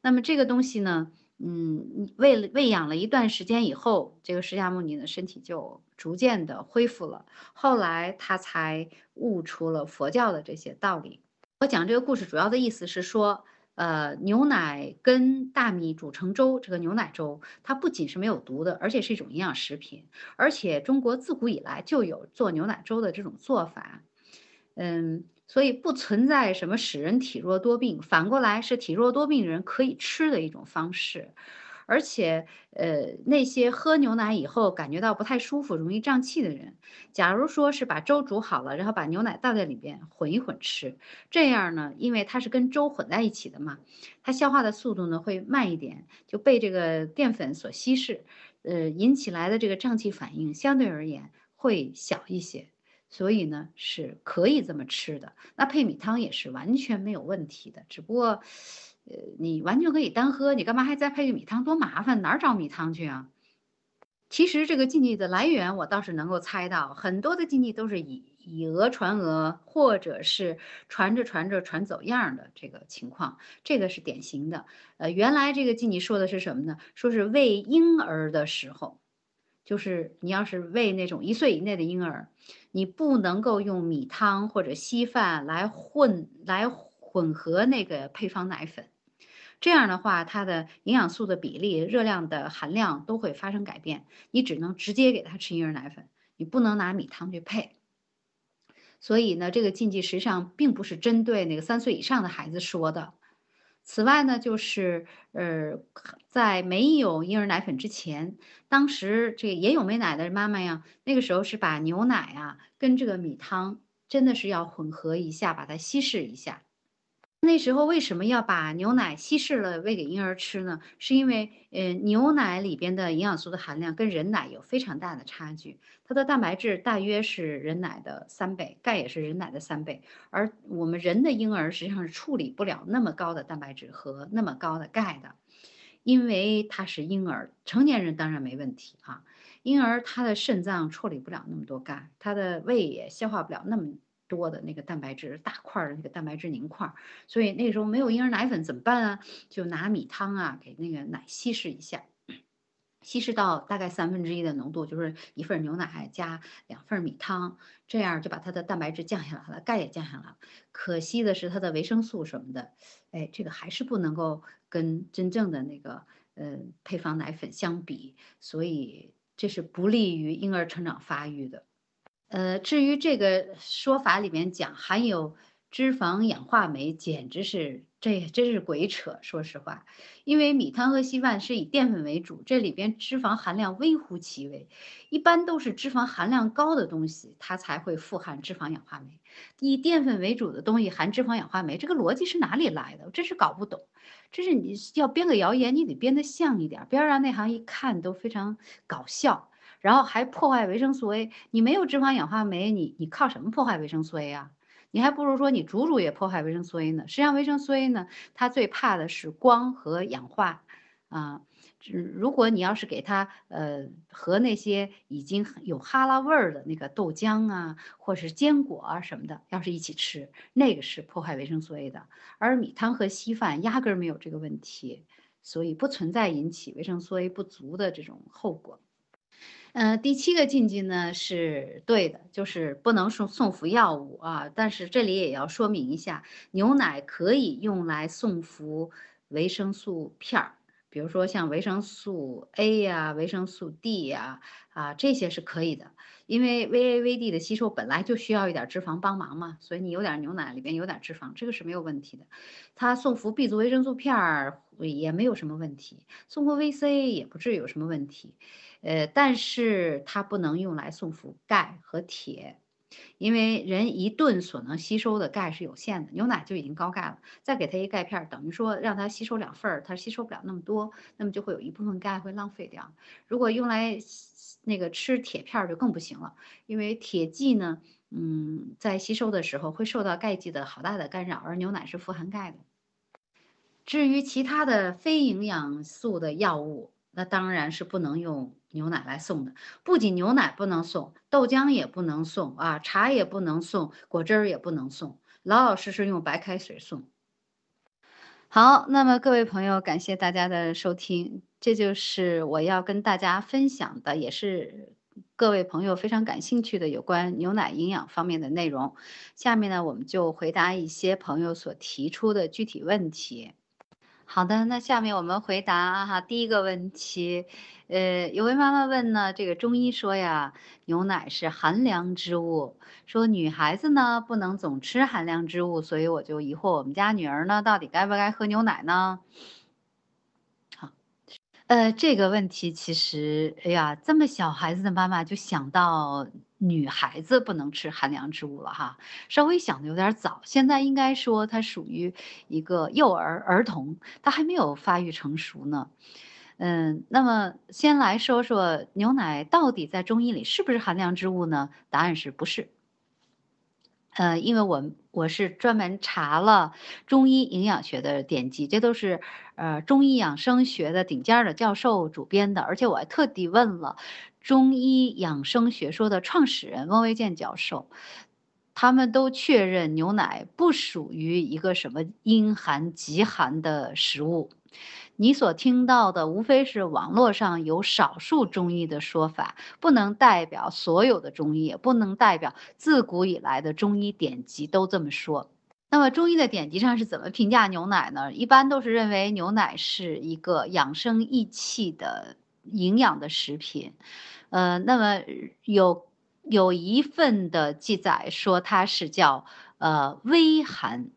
[0.00, 7.24] 那么这个东西呢，嗯，喂了喂养了一段时间以后，这个释迦牟尼的身体就逐渐的恢复了。
[7.52, 11.20] 后来他才悟出了佛教的这些道理。
[11.60, 13.44] 我讲这个故事主要的意思是说，
[13.76, 20.08] 呃，牛奶跟大米煮成粥，这个牛奶粥它不仅是没有毒的，而且是一种营养食品。
[20.36, 24.02] 而且中国自古以来就有做牛奶粥的这种做法，
[24.74, 25.24] 嗯。
[25.48, 31.34] 所以不存在什么使人体弱多病，反过来是体弱多病人可以吃的一种方式。
[31.86, 36.76] 而且，呃，那些喝牛奶以后感觉到不太舒服、容易胀气的人，
[37.14, 40.98] 假如说是把粥煮好了，然后把牛奶倒在里边混一混吃，
[41.30, 43.78] 这样呢，因为它是跟粥混在一起的嘛，
[44.22, 48.26] 它消化的速度呢会慢一点，就被这个淀粉所稀释，
[48.64, 52.68] 呃，引起来的这个胀气反应相对而言会小一些。
[53.10, 55.32] 所以呢，是可以这么吃的。
[55.56, 57.82] 那配米汤也是完全没有问题的。
[57.88, 58.42] 只不过，
[59.04, 61.64] 呃，你完全可以单喝，你干嘛还再配个米汤？
[61.64, 63.28] 多麻烦，哪儿找米汤去啊？
[64.28, 74.66] 其实这个禁忌的来源，我倒是能够猜到，很多的禁忌都是以以讹传讹，或者是传着传着传走样的这个情况，这个是典型的。
[74.98, 76.76] 呃，原来这个禁忌说的是什么呢？
[76.94, 79.00] 说是喂婴儿的时候。
[79.64, 82.28] 就是你要是喂那种一岁以内的婴儿，
[82.78, 88.86] 你不能够用米汤或者稀饭来混来混合那个配方奶粉，
[89.60, 94.06] 这样的话，它的营养素的比例、热量的含量都会发生改变。
[94.30, 97.74] 你只能直接给他吃婴儿奶粉，你不能拿米汤去配。
[99.00, 103.12] 所以呢，这个禁忌实际上并不是针对那个三岁以上的孩子说的。
[103.90, 105.72] 此外呢，就是呃，
[106.28, 108.36] 在没有婴儿奶粉之前，
[108.68, 116.67] 当时这也有没奶的妈妈呀，那个时候是把牛奶啊跟这个米汤真的是要混合一下，把它稀释一下。
[117.40, 120.80] 那时候为什么要把牛奶稀释了喂给婴儿吃呢？
[120.98, 135.36] 是因为，呃，牛奶里边的营养素的含量跟人奶有非常大的差距，它的蛋白质大约是人奶的三倍，钙也是人奶的三倍，而我们人的婴儿实际上是处理不了那么高的蛋白质和那么高的钙的，
[136.02, 139.22] 因为他是婴儿，成年人当然没问题啊，
[139.62, 143.92] 婴儿他的肾脏处理不了那么多钙，他的胃也消化不了那么。
[144.28, 146.92] 多的那个蛋白质，大块的那个蛋白质凝块，
[147.26, 149.18] 所以那时候没有婴儿奶粉怎么办啊？
[149.48, 152.04] 就拿米汤啊，给那个奶稀释一下，
[153.00, 160.36] 稀释到大概三分之一的浓度，就是一份牛奶加两份米汤，这样就把它的蛋白质降下来了，钙也降下来了。
[160.72, 162.72] 可惜的是它的维生素什么的，
[163.12, 166.04] 哎，这个还是不能够跟真正的那个
[166.34, 171.64] 呃配方奶粉相比，所以这是不利于婴儿成长发育的。
[172.28, 175.34] 呃，至于这个说法里面讲含有
[175.70, 179.18] 脂肪氧化酶，简直是这真是鬼扯。
[179.22, 179.86] 说实话，
[180.24, 184.68] 因为米汤和稀饭是以淀粉为主，这里边脂肪含量微乎其微，
[185.08, 189.18] 一般都是脂肪含量高的东西，它才会富含脂肪氧化酶。
[189.60, 193.04] 以淀粉为主的东西含脂肪氧化酶，这个逻辑是哪里来的？
[193.06, 193.80] 我真是搞不懂。
[194.30, 199.47] 这是你要编个谣言，你得编得像一点，不要让内行一看都非常搞笑。
[199.80, 204.50] 然后还破坏维生素 A，你没有脂肪氧化酶，你你靠什么破坏维生素 A 啊？
[204.90, 207.04] 你还不如说你煮煮也破坏维生素 A 呢。
[207.06, 210.64] 实际上维生素 A 呢，它最怕的是光和氧化
[211.08, 211.42] 啊。
[211.86, 222.02] 如果你要是给它呃和那些已经有哈喇味儿的那个豆浆啊，或是坚果啊什么的，要是一起吃，那个是破坏维生素 A 的。
[222.38, 225.04] 而米汤和稀饭压根儿没有这个问题，
[225.40, 228.80] 所以不存在引起维生素 A 不足的这种后果。
[229.72, 234.50] 呃，第七个禁忌呢是对的，就是不能送送服药物啊。
[234.54, 238.90] 但是这里也要说明一下，牛奶可以用来送服
[239.28, 240.54] 维生素片儿，
[240.90, 244.40] 比如说像维生素 A 呀、维生素 D 呀，
[244.72, 245.92] 啊这些是可以的。
[246.26, 252.26] 因为 VA、VD 的吸收本来就需要一点脂肪帮忙嘛，所以你有点牛奶里边有点脂肪，这个是没有问题的。
[252.74, 258.34] 它送服 B 族维生素片儿也没有什么问题，送服 VC 也不至于有什么问题。
[258.80, 262.60] 呃，但是它不能用来送服钙和铁，
[263.18, 272.94] 因为人一顿所能吸收的钙是有限的，牛奶就已经高钙了，再给它一钙片，等于说让它吸收两份儿，它吸收不了那么多，那么就会有一部分钙会浪费掉。
[273.26, 273.98] 如果用来
[274.62, 276.34] 那个吃铁片就更不行了，
[276.66, 277.78] 因为铁剂呢，
[278.10, 282.58] 嗯，在吸收的时候会受到钙剂的好大的干扰，而牛奶是富含钙的。
[283.88, 288.54] 至于其他的非营养素的药物，那当然是不能用。
[288.72, 297.08] 牛奶来送的，不仅牛奶不能送，豆浆也不能送啊，茶也不能送，果汁儿也不能送，老老实实用白开水送。
[298.48, 298.84] 好。
[298.90, 304.92] 那么各位朋友，感谢大家的收听，这就是我要跟大家分享的，也是
[305.34, 308.94] 各位朋友非常感兴趣的有关牛奶营养方面的内容。
[309.34, 313.54] 下面呢，我们就回答一些朋友所提出的具体问题。
[314.30, 317.46] 好的，那下面我们回答哈第一个问题，
[317.88, 320.52] 呃，有位妈妈问呢，这个中医说呀，
[320.84, 322.76] 牛奶是寒凉之物，
[323.06, 329.20] 说女孩子呢不能总吃寒凉之物，所以我就疑惑我们家女儿呢到底该不该喝牛奶呢？
[331.68, 336.26] 呃，这个问题其实，哎呀，这么小孩子的妈妈就想到。
[336.60, 338.98] 女孩子不能吃寒凉之物了哈，
[339.28, 340.40] 稍微想的有点早。
[340.44, 342.12] 现在应该说她属于
[342.48, 345.88] 一个幼儿儿童，她还没有发育成熟呢。
[346.56, 351.70] 嗯，那么先来说说牛奶到底在中医里是不是寒凉之物呢？
[351.90, 352.70] 答案是不是。
[354.14, 356.72] 呃，因为我我是专门查了
[357.06, 359.20] 中医营养学的典籍，这都是
[359.54, 363.96] 呃中医养生学的顶尖的教授主编的，而且我还特地问了。
[364.40, 367.90] 中医养生学说的创始人翁维健教授，
[368.74, 374.50] 他们都确认牛奶不属于一个什么阴寒极寒的食物。
[375.20, 385.50] 你所听到的无非是网络上有少数中医的说法，不能代表所有的中医，也不能代表自古以来的中医典籍都这么说。
[385.90, 388.32] 那么中医的典籍上是怎么评价牛奶呢？
[388.32, 393.94] 一般都是认为牛奶是一个养生益气的营养的食品。
[394.50, 395.24] 呃，那么
[395.64, 396.06] 有
[396.44, 399.46] 有一份的记载说它是叫
[399.78, 401.08] 呃微寒，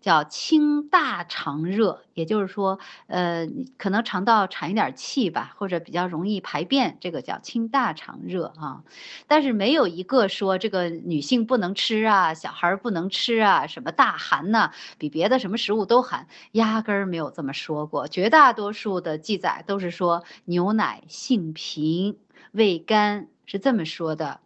[0.00, 3.46] 叫清大肠热，也就是说，呃，
[3.76, 8.82] 可能肠道产一点气吧，或者比较容易排便，这个叫清大肠热啊。
[9.26, 14.70] 但是没有一个说这个女性不能吃啊，小孩不能吃啊，什么大寒呢？
[14.98, 18.08] 比别的什么食物都寒，压根儿没有这么说过。
[18.08, 22.16] 绝大多数的记载都是说牛奶性平。
[22.52, 24.40] 味甘是这么说的，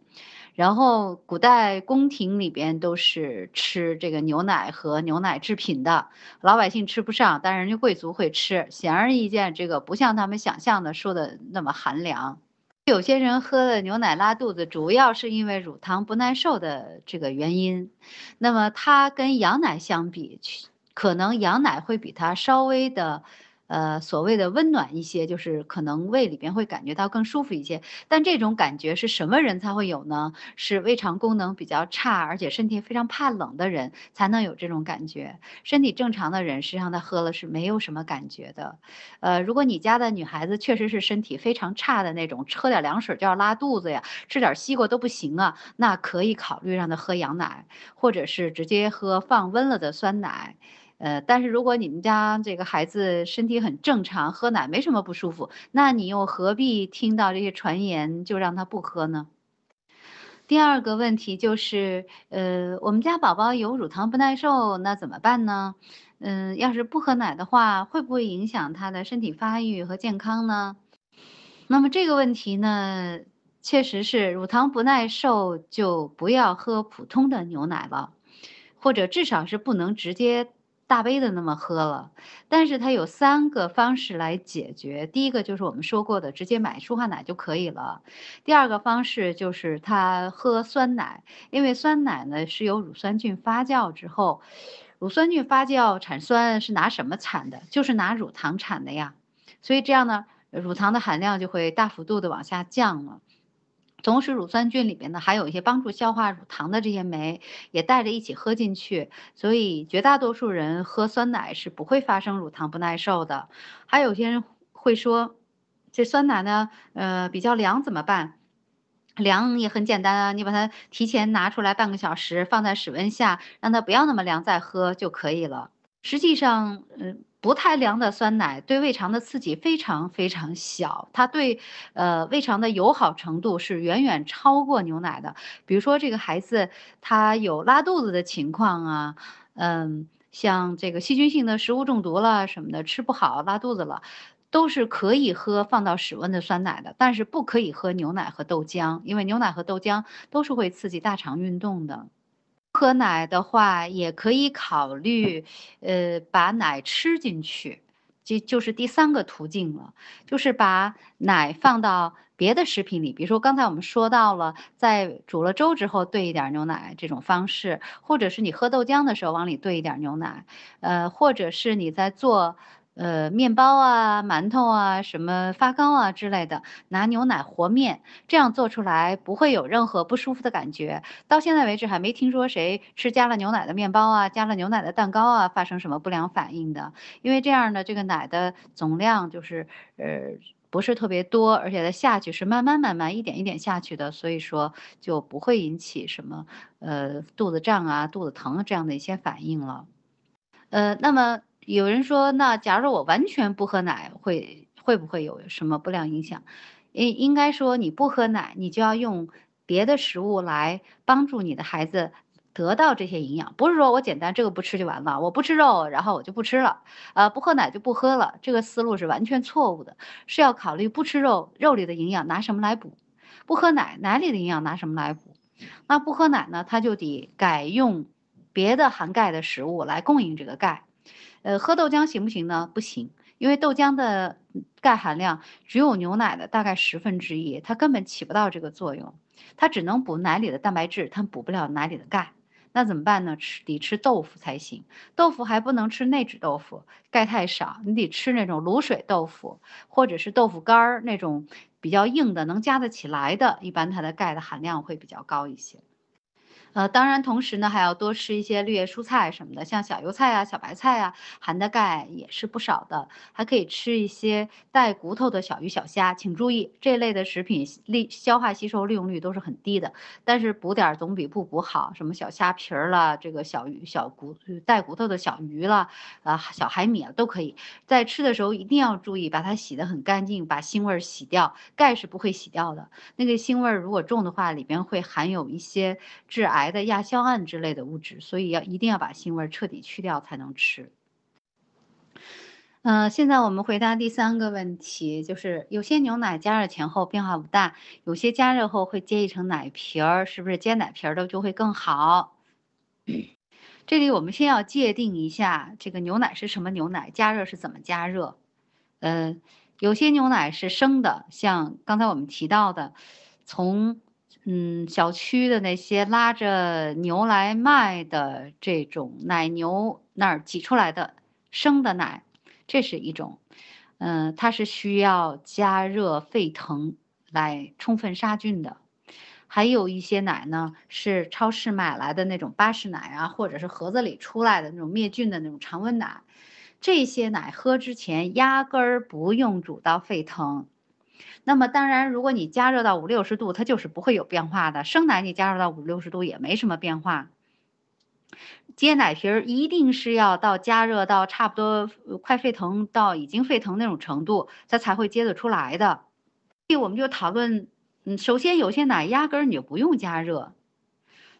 [0.55, 6.07] 然后古代宫廷里边都是吃这个牛奶和牛奶制品的，
[6.41, 8.67] 老百姓吃不上，但是人家贵族会吃。
[8.69, 12.37] 显而易见，这个不像他们想象的说的那么寒凉。
[12.85, 17.89] 有些人喝了牛奶拉肚子，主要是因为乳糖不耐受的这个原因。
[18.37, 20.39] 那么它跟羊奶相比，
[20.93, 23.23] 可能羊奶会比它稍微的。
[23.67, 27.81] 呃，所谓的温暖一些，就是可能胃里边会感觉到更舒服一些。
[28.07, 30.33] 但这种感觉是什么人才会有呢？
[30.55, 35.39] 是胃肠功能比较差，而且身体非常怕冷的人才能有这种感觉。
[35.63, 38.77] 身体正常的人，实际上他喝了是没有什么感觉的。
[39.21, 50.55] 呃，如果你家的女孩子确实是身体非常差的那种，喝点凉水就要拉肚子呀，吃点西瓜都不行啊，那可以考虑让她喝羊奶，或者是直接喝放温了的酸奶。
[50.97, 59.27] 呃，但是如果你们家这个孩子身体很正常，喝奶没什么不舒服，那你又何必听到这些传言就让他不喝呢？
[60.45, 65.75] 第二个问题就是，呃，我们家宝宝有乳糖不耐受，那怎么办呢？
[66.19, 70.75] 嗯，要是不喝奶的话，会不会影响他的身体发育和健康呢？
[71.67, 73.19] 那么这个问题呢，
[73.61, 78.11] 确实是乳糖不耐受就不要喝普通的牛奶了，
[78.79, 80.49] 或者至少是不能直接。
[80.93, 82.11] 大杯的那么喝了，
[82.47, 85.07] 但是它有三个方式来解决。
[85.07, 88.03] 第一个就是我们说过的，直接买舒化奶就可以了。
[88.43, 94.41] 第二个方式就是他喝酸奶，因为酸奶呢是由乳酸菌发酵之后，
[94.99, 97.63] 乳酸菌发酵产酸是拿什么产的？
[97.71, 99.15] 就是拿乳糖产的呀。
[99.63, 103.19] 所以这样呢，乳糖的含量就会大幅度的往下降了。
[104.03, 107.41] 同时，乳酸菌里边呢还有一些帮助消化乳糖的这些酶，
[107.71, 113.49] 也带着一起喝进去，所以绝大多数人喝酸奶是不会发生乳糖不耐受的。
[113.87, 114.43] 还有些人
[114.73, 115.35] 会说，
[115.91, 118.35] 这酸奶呢，呃，比较凉怎么办？
[119.15, 125.69] 凉也很简单啊，你把它提前拿出来半个小时，放在室温下，让它不要那么凉再喝就可以了。
[126.01, 127.23] 实际上，嗯。
[127.43, 131.59] 不太凉的酸奶对胃肠的刺激非常非常小，它对
[131.91, 135.35] 呃胃肠的友好程度是远远超过牛奶的。
[135.65, 136.69] 比如说这个孩子
[137.01, 139.15] 他有拉肚子的情况啊，
[139.55, 144.01] 嗯，像这个细菌性的食物中毒了什么的，吃不好拉肚子了，
[144.49, 152.07] 都是可以喝放到室温的酸奶的，但是不可以喝牛奶和豆浆，因为牛奶和豆浆都是会刺激大肠运动的。
[152.73, 155.45] 喝奶的话，也可以考虑，
[155.81, 157.81] 呃，把奶吃进去，
[158.23, 159.93] 就就是第三个途径了，
[160.25, 170.43] 就是把奶放到别的食品里，比如说刚才我们说到了，在煮了粥之后兑一点牛奶这种方式，或者是你喝豆浆的时候往里兑一点牛奶，
[170.79, 172.57] 呃，或者是你在做。
[172.95, 181.01] 呃，面包啊，馒头啊，什么发糕啊之类的，拿牛奶和面，这样做出来不会有任何不舒服的感觉。
[181.27, 186.93] 到现在为止还没听说谁吃加了牛奶的面包啊，加了牛奶的蛋糕啊发生什么不良反应的。
[187.23, 189.67] 因为这样的这个奶的总量就是
[189.97, 190.37] 呃
[190.69, 194.71] 不是特别多，而且它下去是慢慢慢慢一点一点下去的，所以说
[195.01, 196.45] 就不会引起什么
[196.79, 199.85] 呃肚子胀啊、肚子疼这样的一些反应了。
[200.69, 201.39] 呃，那么。
[201.65, 206.43] 有人说，那假如我完全不喝奶，会会不会有什么不良影响？
[206.91, 209.29] 应应该说，你不喝奶，你就要用
[209.65, 212.11] 别的食物来帮助你的孩子
[212.53, 213.53] 得到这些营养。
[213.57, 216.81] 不是说我简单这个不吃就完了，我不吃肉，然后我就不吃了，
[217.13, 219.95] 呃，不喝奶就不喝了，这个思路是完全错误的。
[220.27, 222.89] 是要考虑不吃肉，肉里的营养拿什么来补；
[223.45, 225.35] 不喝奶，奶里的营养拿什么来补。
[225.87, 228.05] 那不喝奶呢，他就得改用
[228.51, 230.83] 别的含钙的食物来供应这个钙。
[231.43, 232.69] 呃，喝豆浆行不行呢？
[232.73, 234.37] 不行，因为豆浆的
[234.81, 239.13] 钙含量只有牛奶的大概十分之一，它根本起不到这个作用，
[239.57, 242.31] 它只能补奶里的蛋白质，它补不了奶里的钙。
[242.75, 243.35] 那怎么办呢？
[243.35, 244.83] 吃得吃豆腐才行，
[245.15, 251.45] 豆腐还不能吃内酯豆腐，钙太少，你得吃那种卤水豆腐，或者是豆腐干儿那种
[251.81, 255.79] 比较硬的，能夹得起来的，一般它的钙的含量会比较高一些。
[256.73, 263.07] 呃，当然，同时呢，还要多吃一些绿叶蔬菜什么的，像小油菜啊、小白菜啊，含的钙也是不少的。
[263.31, 269.93] 还可以吃一些带骨头的小鱼小虾，请注意这类的食品利消化吸收利用率都是很低的，
[270.23, 271.91] 但是补点总比不补好。
[271.93, 275.89] 什么小虾皮儿了，这个小鱼小骨带骨头的小鱼了，
[276.23, 277.55] 啊，小海米啊都可以。
[277.85, 281.53] 在吃的时候一定要注意，把它洗得很干净，把腥味洗掉。
[281.75, 286.62] 钙是不会洗掉的，那个腥味如果重的话，里边会含有一些致癌。
[286.63, 290.93] 白的亚硝胺之类的物质，所以要一定要把腥味彻底去掉才能吃。
[292.83, 302.37] 嗯，现在我们回答第三个问题，就是有些牛奶加热前后变化不大，有些加热后会结一层奶皮儿，是不是结奶皮儿的就会更好？
[303.85, 308.37] 这里我们先要界定一下，这个牛奶是什么牛奶，加热是怎么加热？
[309.01, 309.41] 嗯，
[309.79, 312.93] 有些牛奶是生的，像刚才我们提到的，
[313.43, 313.99] 从。
[314.45, 321.13] 嗯，小区的那些拉着牛来卖的这种奶牛那儿挤出来的
[321.49, 322.23] 生的奶，
[322.67, 323.39] 这是一种。
[323.99, 326.97] 嗯，它是需要加热沸腾
[327.31, 328.77] 来充分杀菌的。
[329.47, 336.21] 还有一些奶呢，是超市买来的那种巴氏奶啊，或者是盒子里出来的那种灭菌的那种常温奶。
[336.81, 340.67] 这些奶喝之前压根儿不用煮到沸腾。
[341.43, 344.83] 那么当然，如果你加热到五六十度，它就是不会有变化的。
[344.83, 347.29] 生奶你加热到五六十度也没什么变化。
[348.75, 351.89] 接奶皮儿一定是要到加热到差不多
[352.21, 356.01] 快沸腾到已经沸腾那种程度，它才会接得出来的。
[356.67, 357.67] 所以我们就讨论，
[358.05, 360.53] 嗯，首先有些奶压根儿你就不用加热，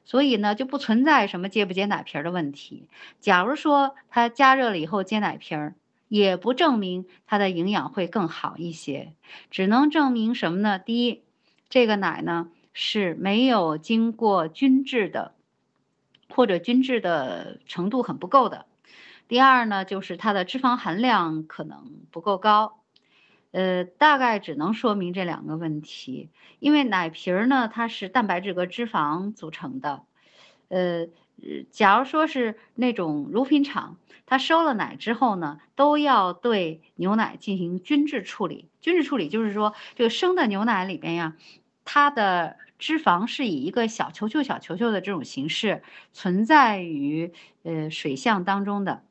[0.06, 2.88] 所以呢就不存在什么接不接奶皮儿的问题。
[3.20, 5.74] 假如说它加热了以后接奶皮儿。
[6.14, 9.16] 也不证明它的营养会更好一些，
[9.50, 10.78] 只能证明什么呢？
[10.78, 11.24] 第一，
[11.70, 15.34] 这个奶呢是没有经过均质的，
[16.30, 18.68] 或者均质的程度很不够的。
[19.28, 22.84] 第二呢，就是它的脂肪含量可能不够高。
[23.50, 30.04] 呃，大概只能说明这两个问题，因为奶皮儿呢，它是蛋白质和脂肪组成的。
[30.70, 31.08] 呃，
[31.42, 33.98] 呃假如说是那种乳品厂。
[34.26, 38.70] 它收了奶之后呢，都要对牛奶进行均质处理。
[38.80, 41.36] 均质处理就是说，这个生的牛奶里边呀，
[41.84, 49.04] 它的脂肪是以一个小球球、小球球的这种形式存在于呃水相当中的。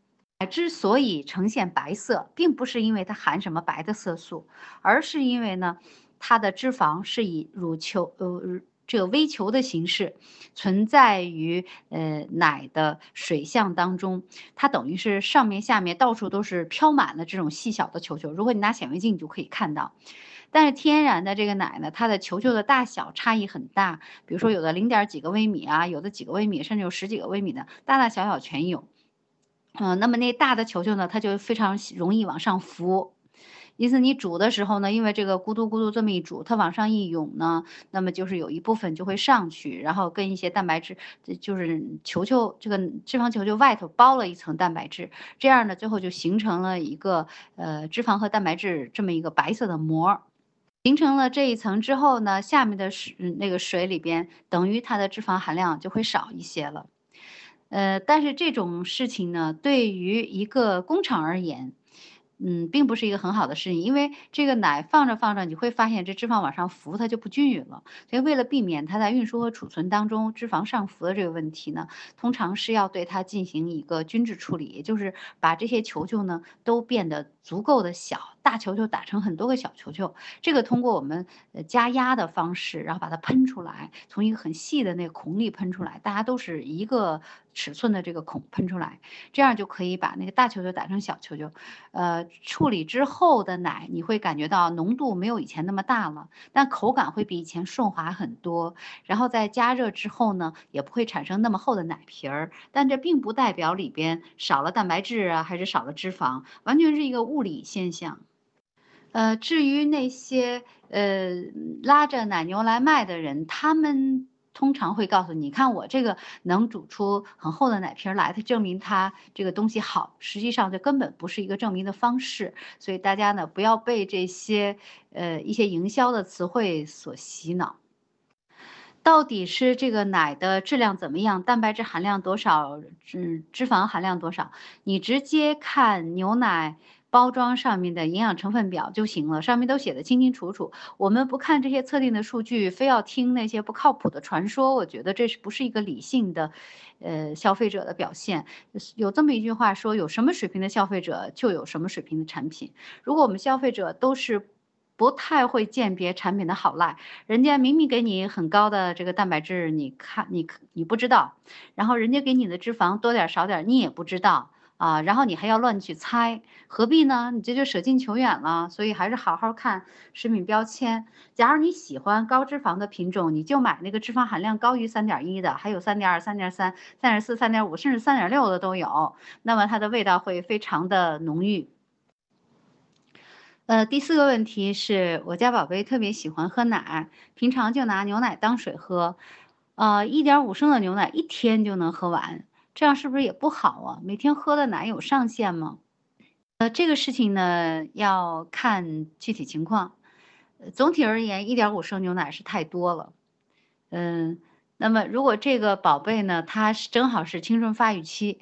[0.50, 4.48] 之所以呈现白色，并不是因为它含什么白的色素，
[4.80, 5.76] 而是因为呢，
[6.18, 8.62] 它的脂肪是以乳球呃。
[8.92, 10.16] 这个微球的形式
[10.54, 14.22] 存在于呃奶的水相当中，
[14.54, 18.34] 它等于是上面下面到处都是飘满了这种细小的球球。
[18.34, 19.94] 如果你拿显微镜，你就可以看到。
[20.50, 28.86] 但是天然的这个奶呢，它的球球的大小差异很大，比如说有的零点几个微米啊，有的几个微米，甚至有十几个微米的，大大小小全有。
[29.80, 33.14] 嗯，那么那大的球球呢，它就非常容易往上浮。
[33.82, 40.96] 因此你煮的时候呢，因为这个咕嘟咕嘟这么一煮，它往上一涌呢，那么就是有一部分就会上去，然后跟一些蛋白质，
[41.40, 47.26] 就是球球这个脂肪球球外头包了一层蛋白质，这样呢，最后就形成了一个
[47.56, 50.22] 呃脂肪和蛋白质这么一个白色的膜。
[50.84, 56.86] 形成了这一层之后呢，下面的水那个水里边等于它的脂肪含量就会少一些了。
[57.70, 61.72] 呃，但是这种事情呢，对于一个工厂而言，
[62.44, 67.82] 嗯，并不是一个很好的事情，因为这个奶放着放着，你会发现这脂肪往上浮，它就不均匀了。
[68.10, 71.86] 所以为了避免它在运输和储存当中脂肪上浮的这个问题呢，
[72.16, 80.14] 通常是要对它进行一个均质处理，也就是把这些球球呢都变得足够的小，大球球打成很多个小球球。
[80.40, 87.20] 这个通过我们呃加压的方式，然后把它喷出来，从一个很细的那个孔里喷出来，大家都是一个。
[87.54, 88.98] 尺寸的这个孔喷出来，
[89.30, 91.50] 这样就可以把那个大球球打成小球球。
[91.90, 98.74] 呃，处理之后的奶，你会感觉到浓度没有以前那么大了，但口感会比以前顺滑很多。
[99.04, 102.50] 然后在加热之后呢，也不会产生那么厚的奶皮儿。
[102.70, 108.20] 但这并不代表里边少了蛋白质啊，还是少了脂肪，完全是一个物理现象。
[109.12, 111.30] 呃，至于那些呃
[111.82, 114.28] 拉着奶牛来卖的人，他们。
[114.54, 120.14] 通常会告诉你，看我这个能煮出很厚的奶瓶来，它证明它这个东西好。
[120.18, 124.76] 实际上这根本不是一个证明的方式，所以大家呢不要被这些
[125.14, 127.76] 呃一些营销的词汇所洗脑。
[129.02, 134.52] 到底是这个奶的质量怎么样，蛋白质含量多少，脂脂肪含量多少？
[134.84, 136.76] 你直接看牛奶。
[137.12, 140.72] 包装上面的营养成分表就行了，上面都写的清清楚楚。
[140.96, 146.52] 我们不看这些测定的数据，非要听那些不靠谱的传说，我觉得这是不是一个理性的，
[147.00, 148.46] 呃，消费者的表现？
[148.94, 152.72] 有这么一句话说，有什么水平的消费者就有什么水平的产品。
[153.02, 154.48] 如果我们消费者都是
[154.96, 156.96] 不太会鉴别产品的好赖，
[157.26, 161.34] 人家明明给你很高的这个蛋白质，你看你你不知道，
[161.74, 164.48] 然后人家给你的脂肪多点少点你也不知道。
[164.82, 167.30] 啊，然后你还要乱去猜，何必呢？
[167.32, 168.68] 你这就舍近求远了。
[168.68, 171.06] 所以还是好好看食品标签。
[171.34, 179.14] 假如你喜欢高脂肪的品种，你就买那个脂肪含量高于三点一的，还有三点二、三点三、三点四、三点五，甚至三点六的都有。
[179.42, 181.68] 那么它的味道会非常的浓郁。
[183.66, 189.16] 呃，第四个问题是我家宝贝特别喜欢喝奶，平常就拿牛奶当水喝，
[189.76, 192.42] 呃，一点五升的牛奶一天就能喝完。
[192.74, 194.00] 这样是不是也不好啊？
[194.02, 195.78] 每天喝的奶有上限吗？
[196.58, 199.92] 呃，这个事情呢要看具体情况。
[200.72, 203.12] 总体而言，一点五升牛奶是太多了。
[203.90, 204.38] 嗯，
[204.76, 208.40] 那么如果这个宝贝呢，他是正好是青春发育期，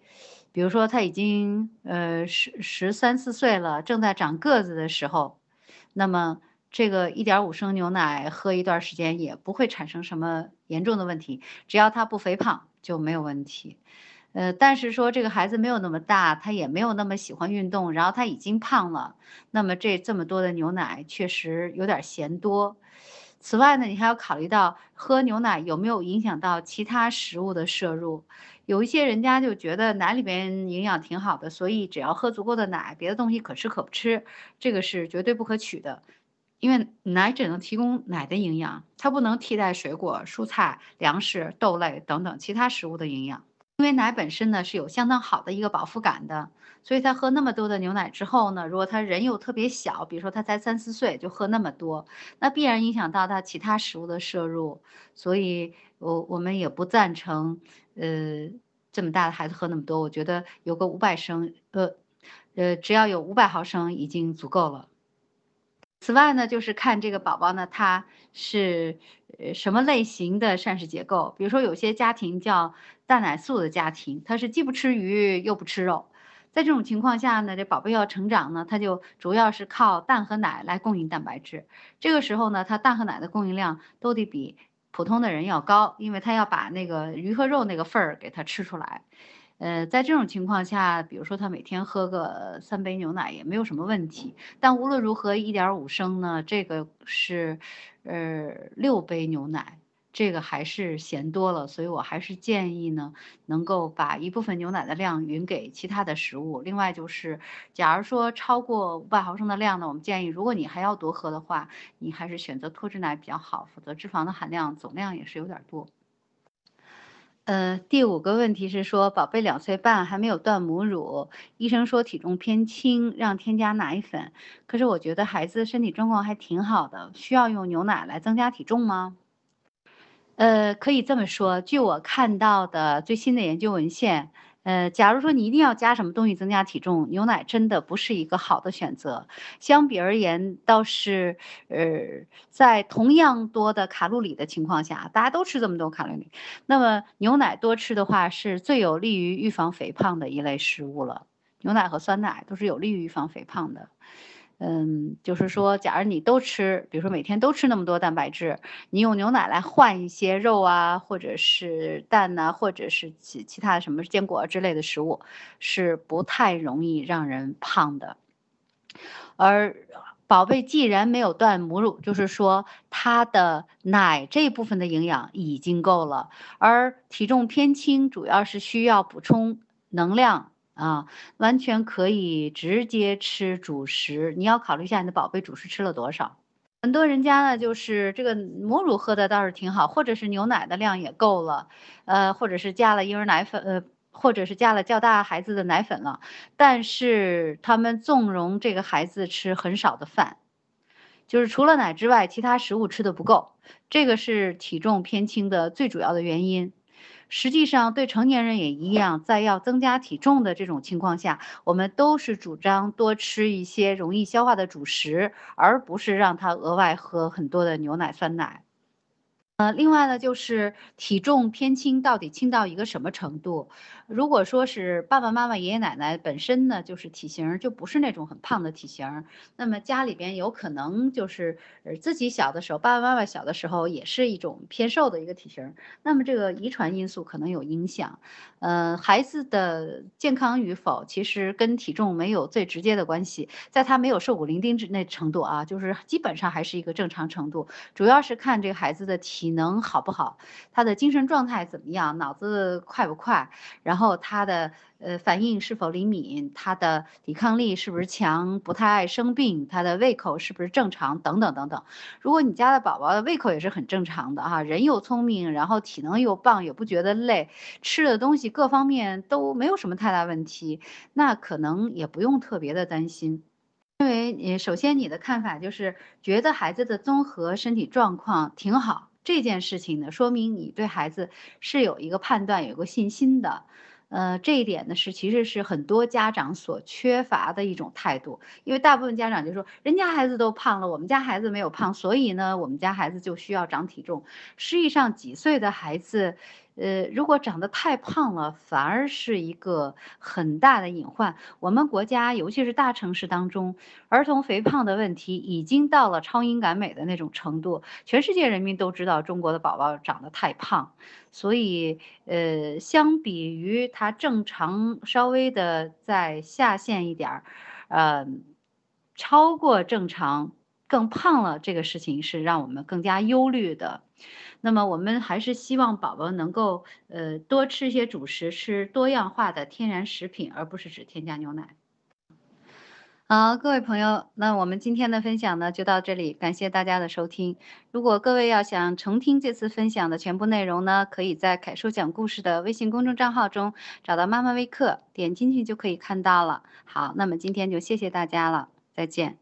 [0.53, 5.41] 比如说他已经呃十十三四岁了，正在长个子的时候，
[5.95, 13.79] 那么这个一点五升牛奶喝一段时间也不会产生什么严重的问题，只要他不肥胖就没有问题。
[14.33, 19.17] 呃，但是说这个孩子没有那么大，他也没有那么喜欢运动，然后他已经胖了，
[19.51, 22.77] 那么这这么多的牛奶确实有点嫌多。
[23.41, 28.25] 此外呢，你还要考虑到喝牛奶有没有影响到其他食物的摄入。
[28.67, 34.25] 有一些人家就觉得奶里边营养挺好的，所以只要喝足够的奶，别的东西可吃可不吃，
[34.61, 36.03] 这个是绝对不可取的。
[36.61, 43.43] 因为奶只能提供奶的营养，它不能替代水果、蔬菜、粮食、豆类等等其他食物的营养。
[43.81, 46.51] 因为奶本身呢是有相当好的一个饱腹感的，
[46.83, 52.05] 所以他喝那么多的牛奶之后呢，如果他人又特别小，比如说他才三四岁就喝那么多，
[52.41, 54.83] 那必然影响到他其他食物的摄入，
[55.15, 57.59] 所以我我们也不赞成，
[57.95, 58.51] 呃，
[58.93, 61.89] 这么大的孩子喝那么多，我觉得有个五百升，呃，
[62.57, 64.90] 呃，只要有五百毫升已经足够了。
[66.01, 68.99] 此外呢，就是看这个宝宝呢，他是
[69.39, 71.35] 呃什么类型的膳食结构。
[71.37, 72.75] 比如说，有些家庭叫
[73.07, 76.11] 蛋奶素的家庭，他是既不吃鱼又不吃肉。
[76.53, 81.67] 在这种情况下呢，这宝贝要成长呢，他就主要是靠蛋和奶来供应蛋白质。
[82.01, 84.57] 这个时候呢，他蛋和奶的供应量都得比
[84.91, 89.03] 普通的人要高，因为他要把那个鱼和肉那个份儿给他吃出来。
[89.61, 94.35] 呃，在这种情况下，比如说他每天喝个三杯牛奶也没有什么问题。
[94.59, 97.59] 但无论如何，一点五升呢，这个是，
[98.05, 99.79] 呃，六杯牛奶，
[100.15, 101.67] 这个还是嫌多了。
[101.67, 103.13] 所以我还是建议呢，
[103.45, 106.63] 能够把一部分牛奶的量匀给其他的食物。
[106.63, 107.39] 另外就是，
[107.75, 111.69] 假如说超过五百毫升的量呢，我们建议，如果你还要多喝的话，
[111.99, 115.87] 你还是选择脱脂奶比较好，否则脂肪的含量总量也是有点多。
[117.51, 124.31] 呃，第五个问题是说，宝贝两岁半还没有断母乳，医生说体重偏轻，让添加奶粉。
[124.69, 129.17] 可是我觉得孩子身体状况还挺好的，需要用牛奶来增加体重吗？
[130.37, 134.31] 呃，可以这么说，据我看到的最新的研究文献。
[134.63, 139.27] 呃，假如说你一定要加什么东西增加体重，牛奶真的不是一个好的选择。
[139.59, 141.39] 相比而言，倒是
[141.69, 146.31] 呃，在同样多的卡路里的情况下，大家都吃这么多卡路里，
[146.67, 151.27] 那么牛奶多吃的话，是最有利于预防肥胖的一类食物了。
[151.63, 153.89] 牛奶和酸奶都是有利于预防肥胖的。
[154.63, 158.59] 嗯，就是说，假如你都吃，比如说每天都吃那么多蛋白质，
[158.91, 165.21] 你用牛奶来换一些肉啊，或者是蛋呐，或者是其其他什么坚果之类的食物，
[165.59, 168.19] 是不太容易让人胖的。
[169.37, 169.75] 而
[170.27, 176.29] 宝贝既然没有断母乳，就是说它的奶这部分的营养已经够了，
[176.59, 180.50] 而体重偏轻主要是需要补充能量。
[180.81, 181.05] 啊，
[181.37, 184.33] 完全可以直接吃主食。
[184.37, 186.39] 你要考虑一下你的宝贝主食吃了多少。
[186.83, 191.69] 很多人家呢，就是这个母乳喝的倒是挺好，或者是牛奶的量也够了，
[192.07, 196.21] 呃，或者是加了婴儿奶粉，呃，或者是加了较大孩子的奶粉了。
[196.57, 200.39] 但是他们纵容这个孩子吃很少的饭，
[201.27, 203.53] 就是除了奶之外，其他食物吃的不够，
[203.91, 206.73] 这个是体重偏轻的最主要的原因。
[207.31, 218.65] 实际上，对成年人也一样，在要增加体重的这种情况下，我们都是主张多吃一些容易消化的主食，而不是让他额外喝很多的牛奶、酸奶。
[219.61, 223.69] 呃，另外呢，就是体重偏轻到底轻到一个什么程度？
[224.07, 229.25] 如果说是爸爸妈妈、爷爷奶奶本身呢，就是体型就不是那种很胖的体型，
[229.57, 238.19] 那么家里边有可能就是呃自己小的时候，爸爸妈妈小的时候也是一种偏瘦的一个体型，那么这个遗传因素可能有影响。
[238.61, 249.50] 呃，孩子的健康与否其实跟体重没有最直接的关系，在他没有瘦骨伶仃之那程度啊，就是基本上还是一个正常程度，主要是看这个孩子的体。
[249.51, 250.39] 体能好不好？
[250.73, 252.17] 他的精神状态怎么样？
[252.19, 253.51] 脑子快不快？
[253.83, 256.53] 然后他的呃反应是否灵敏？
[256.55, 258.61] 他的抵抗力是不是强？
[258.61, 259.67] 不太爱生病？
[259.67, 261.19] 他的胃口是不是正常？
[261.19, 261.83] 等等等等。
[262.21, 267.49] 如果你家的宝宝的胃口也是很正常的哈，人又聪明，然后体能又棒，也不觉得累，
[267.83, 270.81] 吃的东西各方面都没有什么太大问题，
[271.13, 273.43] 那可能也不用特别的担心。
[273.99, 279.10] 因为你首先你的看法就是觉得孩子的综合身体状况挺好。
[279.25, 281.31] 这件事情呢，说明你对孩子
[281.61, 283.65] 是有一个判断、有个信心的，
[284.09, 294.25] 呃，这一点呢是其实是很多家长所缺乏的一种态度，因为大部分家长就说，人家孩子都胖了，我们家孩子没有胖，所以呢，我们家孩子就需要长体重。
[294.57, 296.37] 实际上，几岁的孩子。
[296.77, 301.37] 呃，如果长得太胖了，反而是一个很大的隐患。
[301.59, 303.77] 我们国家，尤其是大城市当中，
[304.09, 307.83] 儿童肥胖的问题已经到了超英赶美的那种程度。
[308.05, 310.93] 全世界人民都知道中国的宝宝长得太胖，
[311.33, 317.45] 所以，呃，相比于他正常稍微的再下限一点儿，
[317.89, 318.27] 呃，
[319.15, 320.53] 超过正常
[320.91, 324.03] 更胖了，这个事情是让我们更加忧虑的。
[324.61, 331.77] 那么我们还是希望宝宝能够呃多吃一些主食，吃多样化的天然食品，而不是只添加牛奶。
[333.29, 337.57] 好，各位朋友，那我们今天的分享呢就到这里，感谢大家的收听。
[337.93, 343.73] 如果各位要想重听这次分享的全部内容呢，可以在凯叔讲故事的微信公众账号中
[344.03, 346.65] 找到妈妈微课，点进去就可以看到了。
[346.85, 349.40] 好，那么今天就谢谢大家了，再见。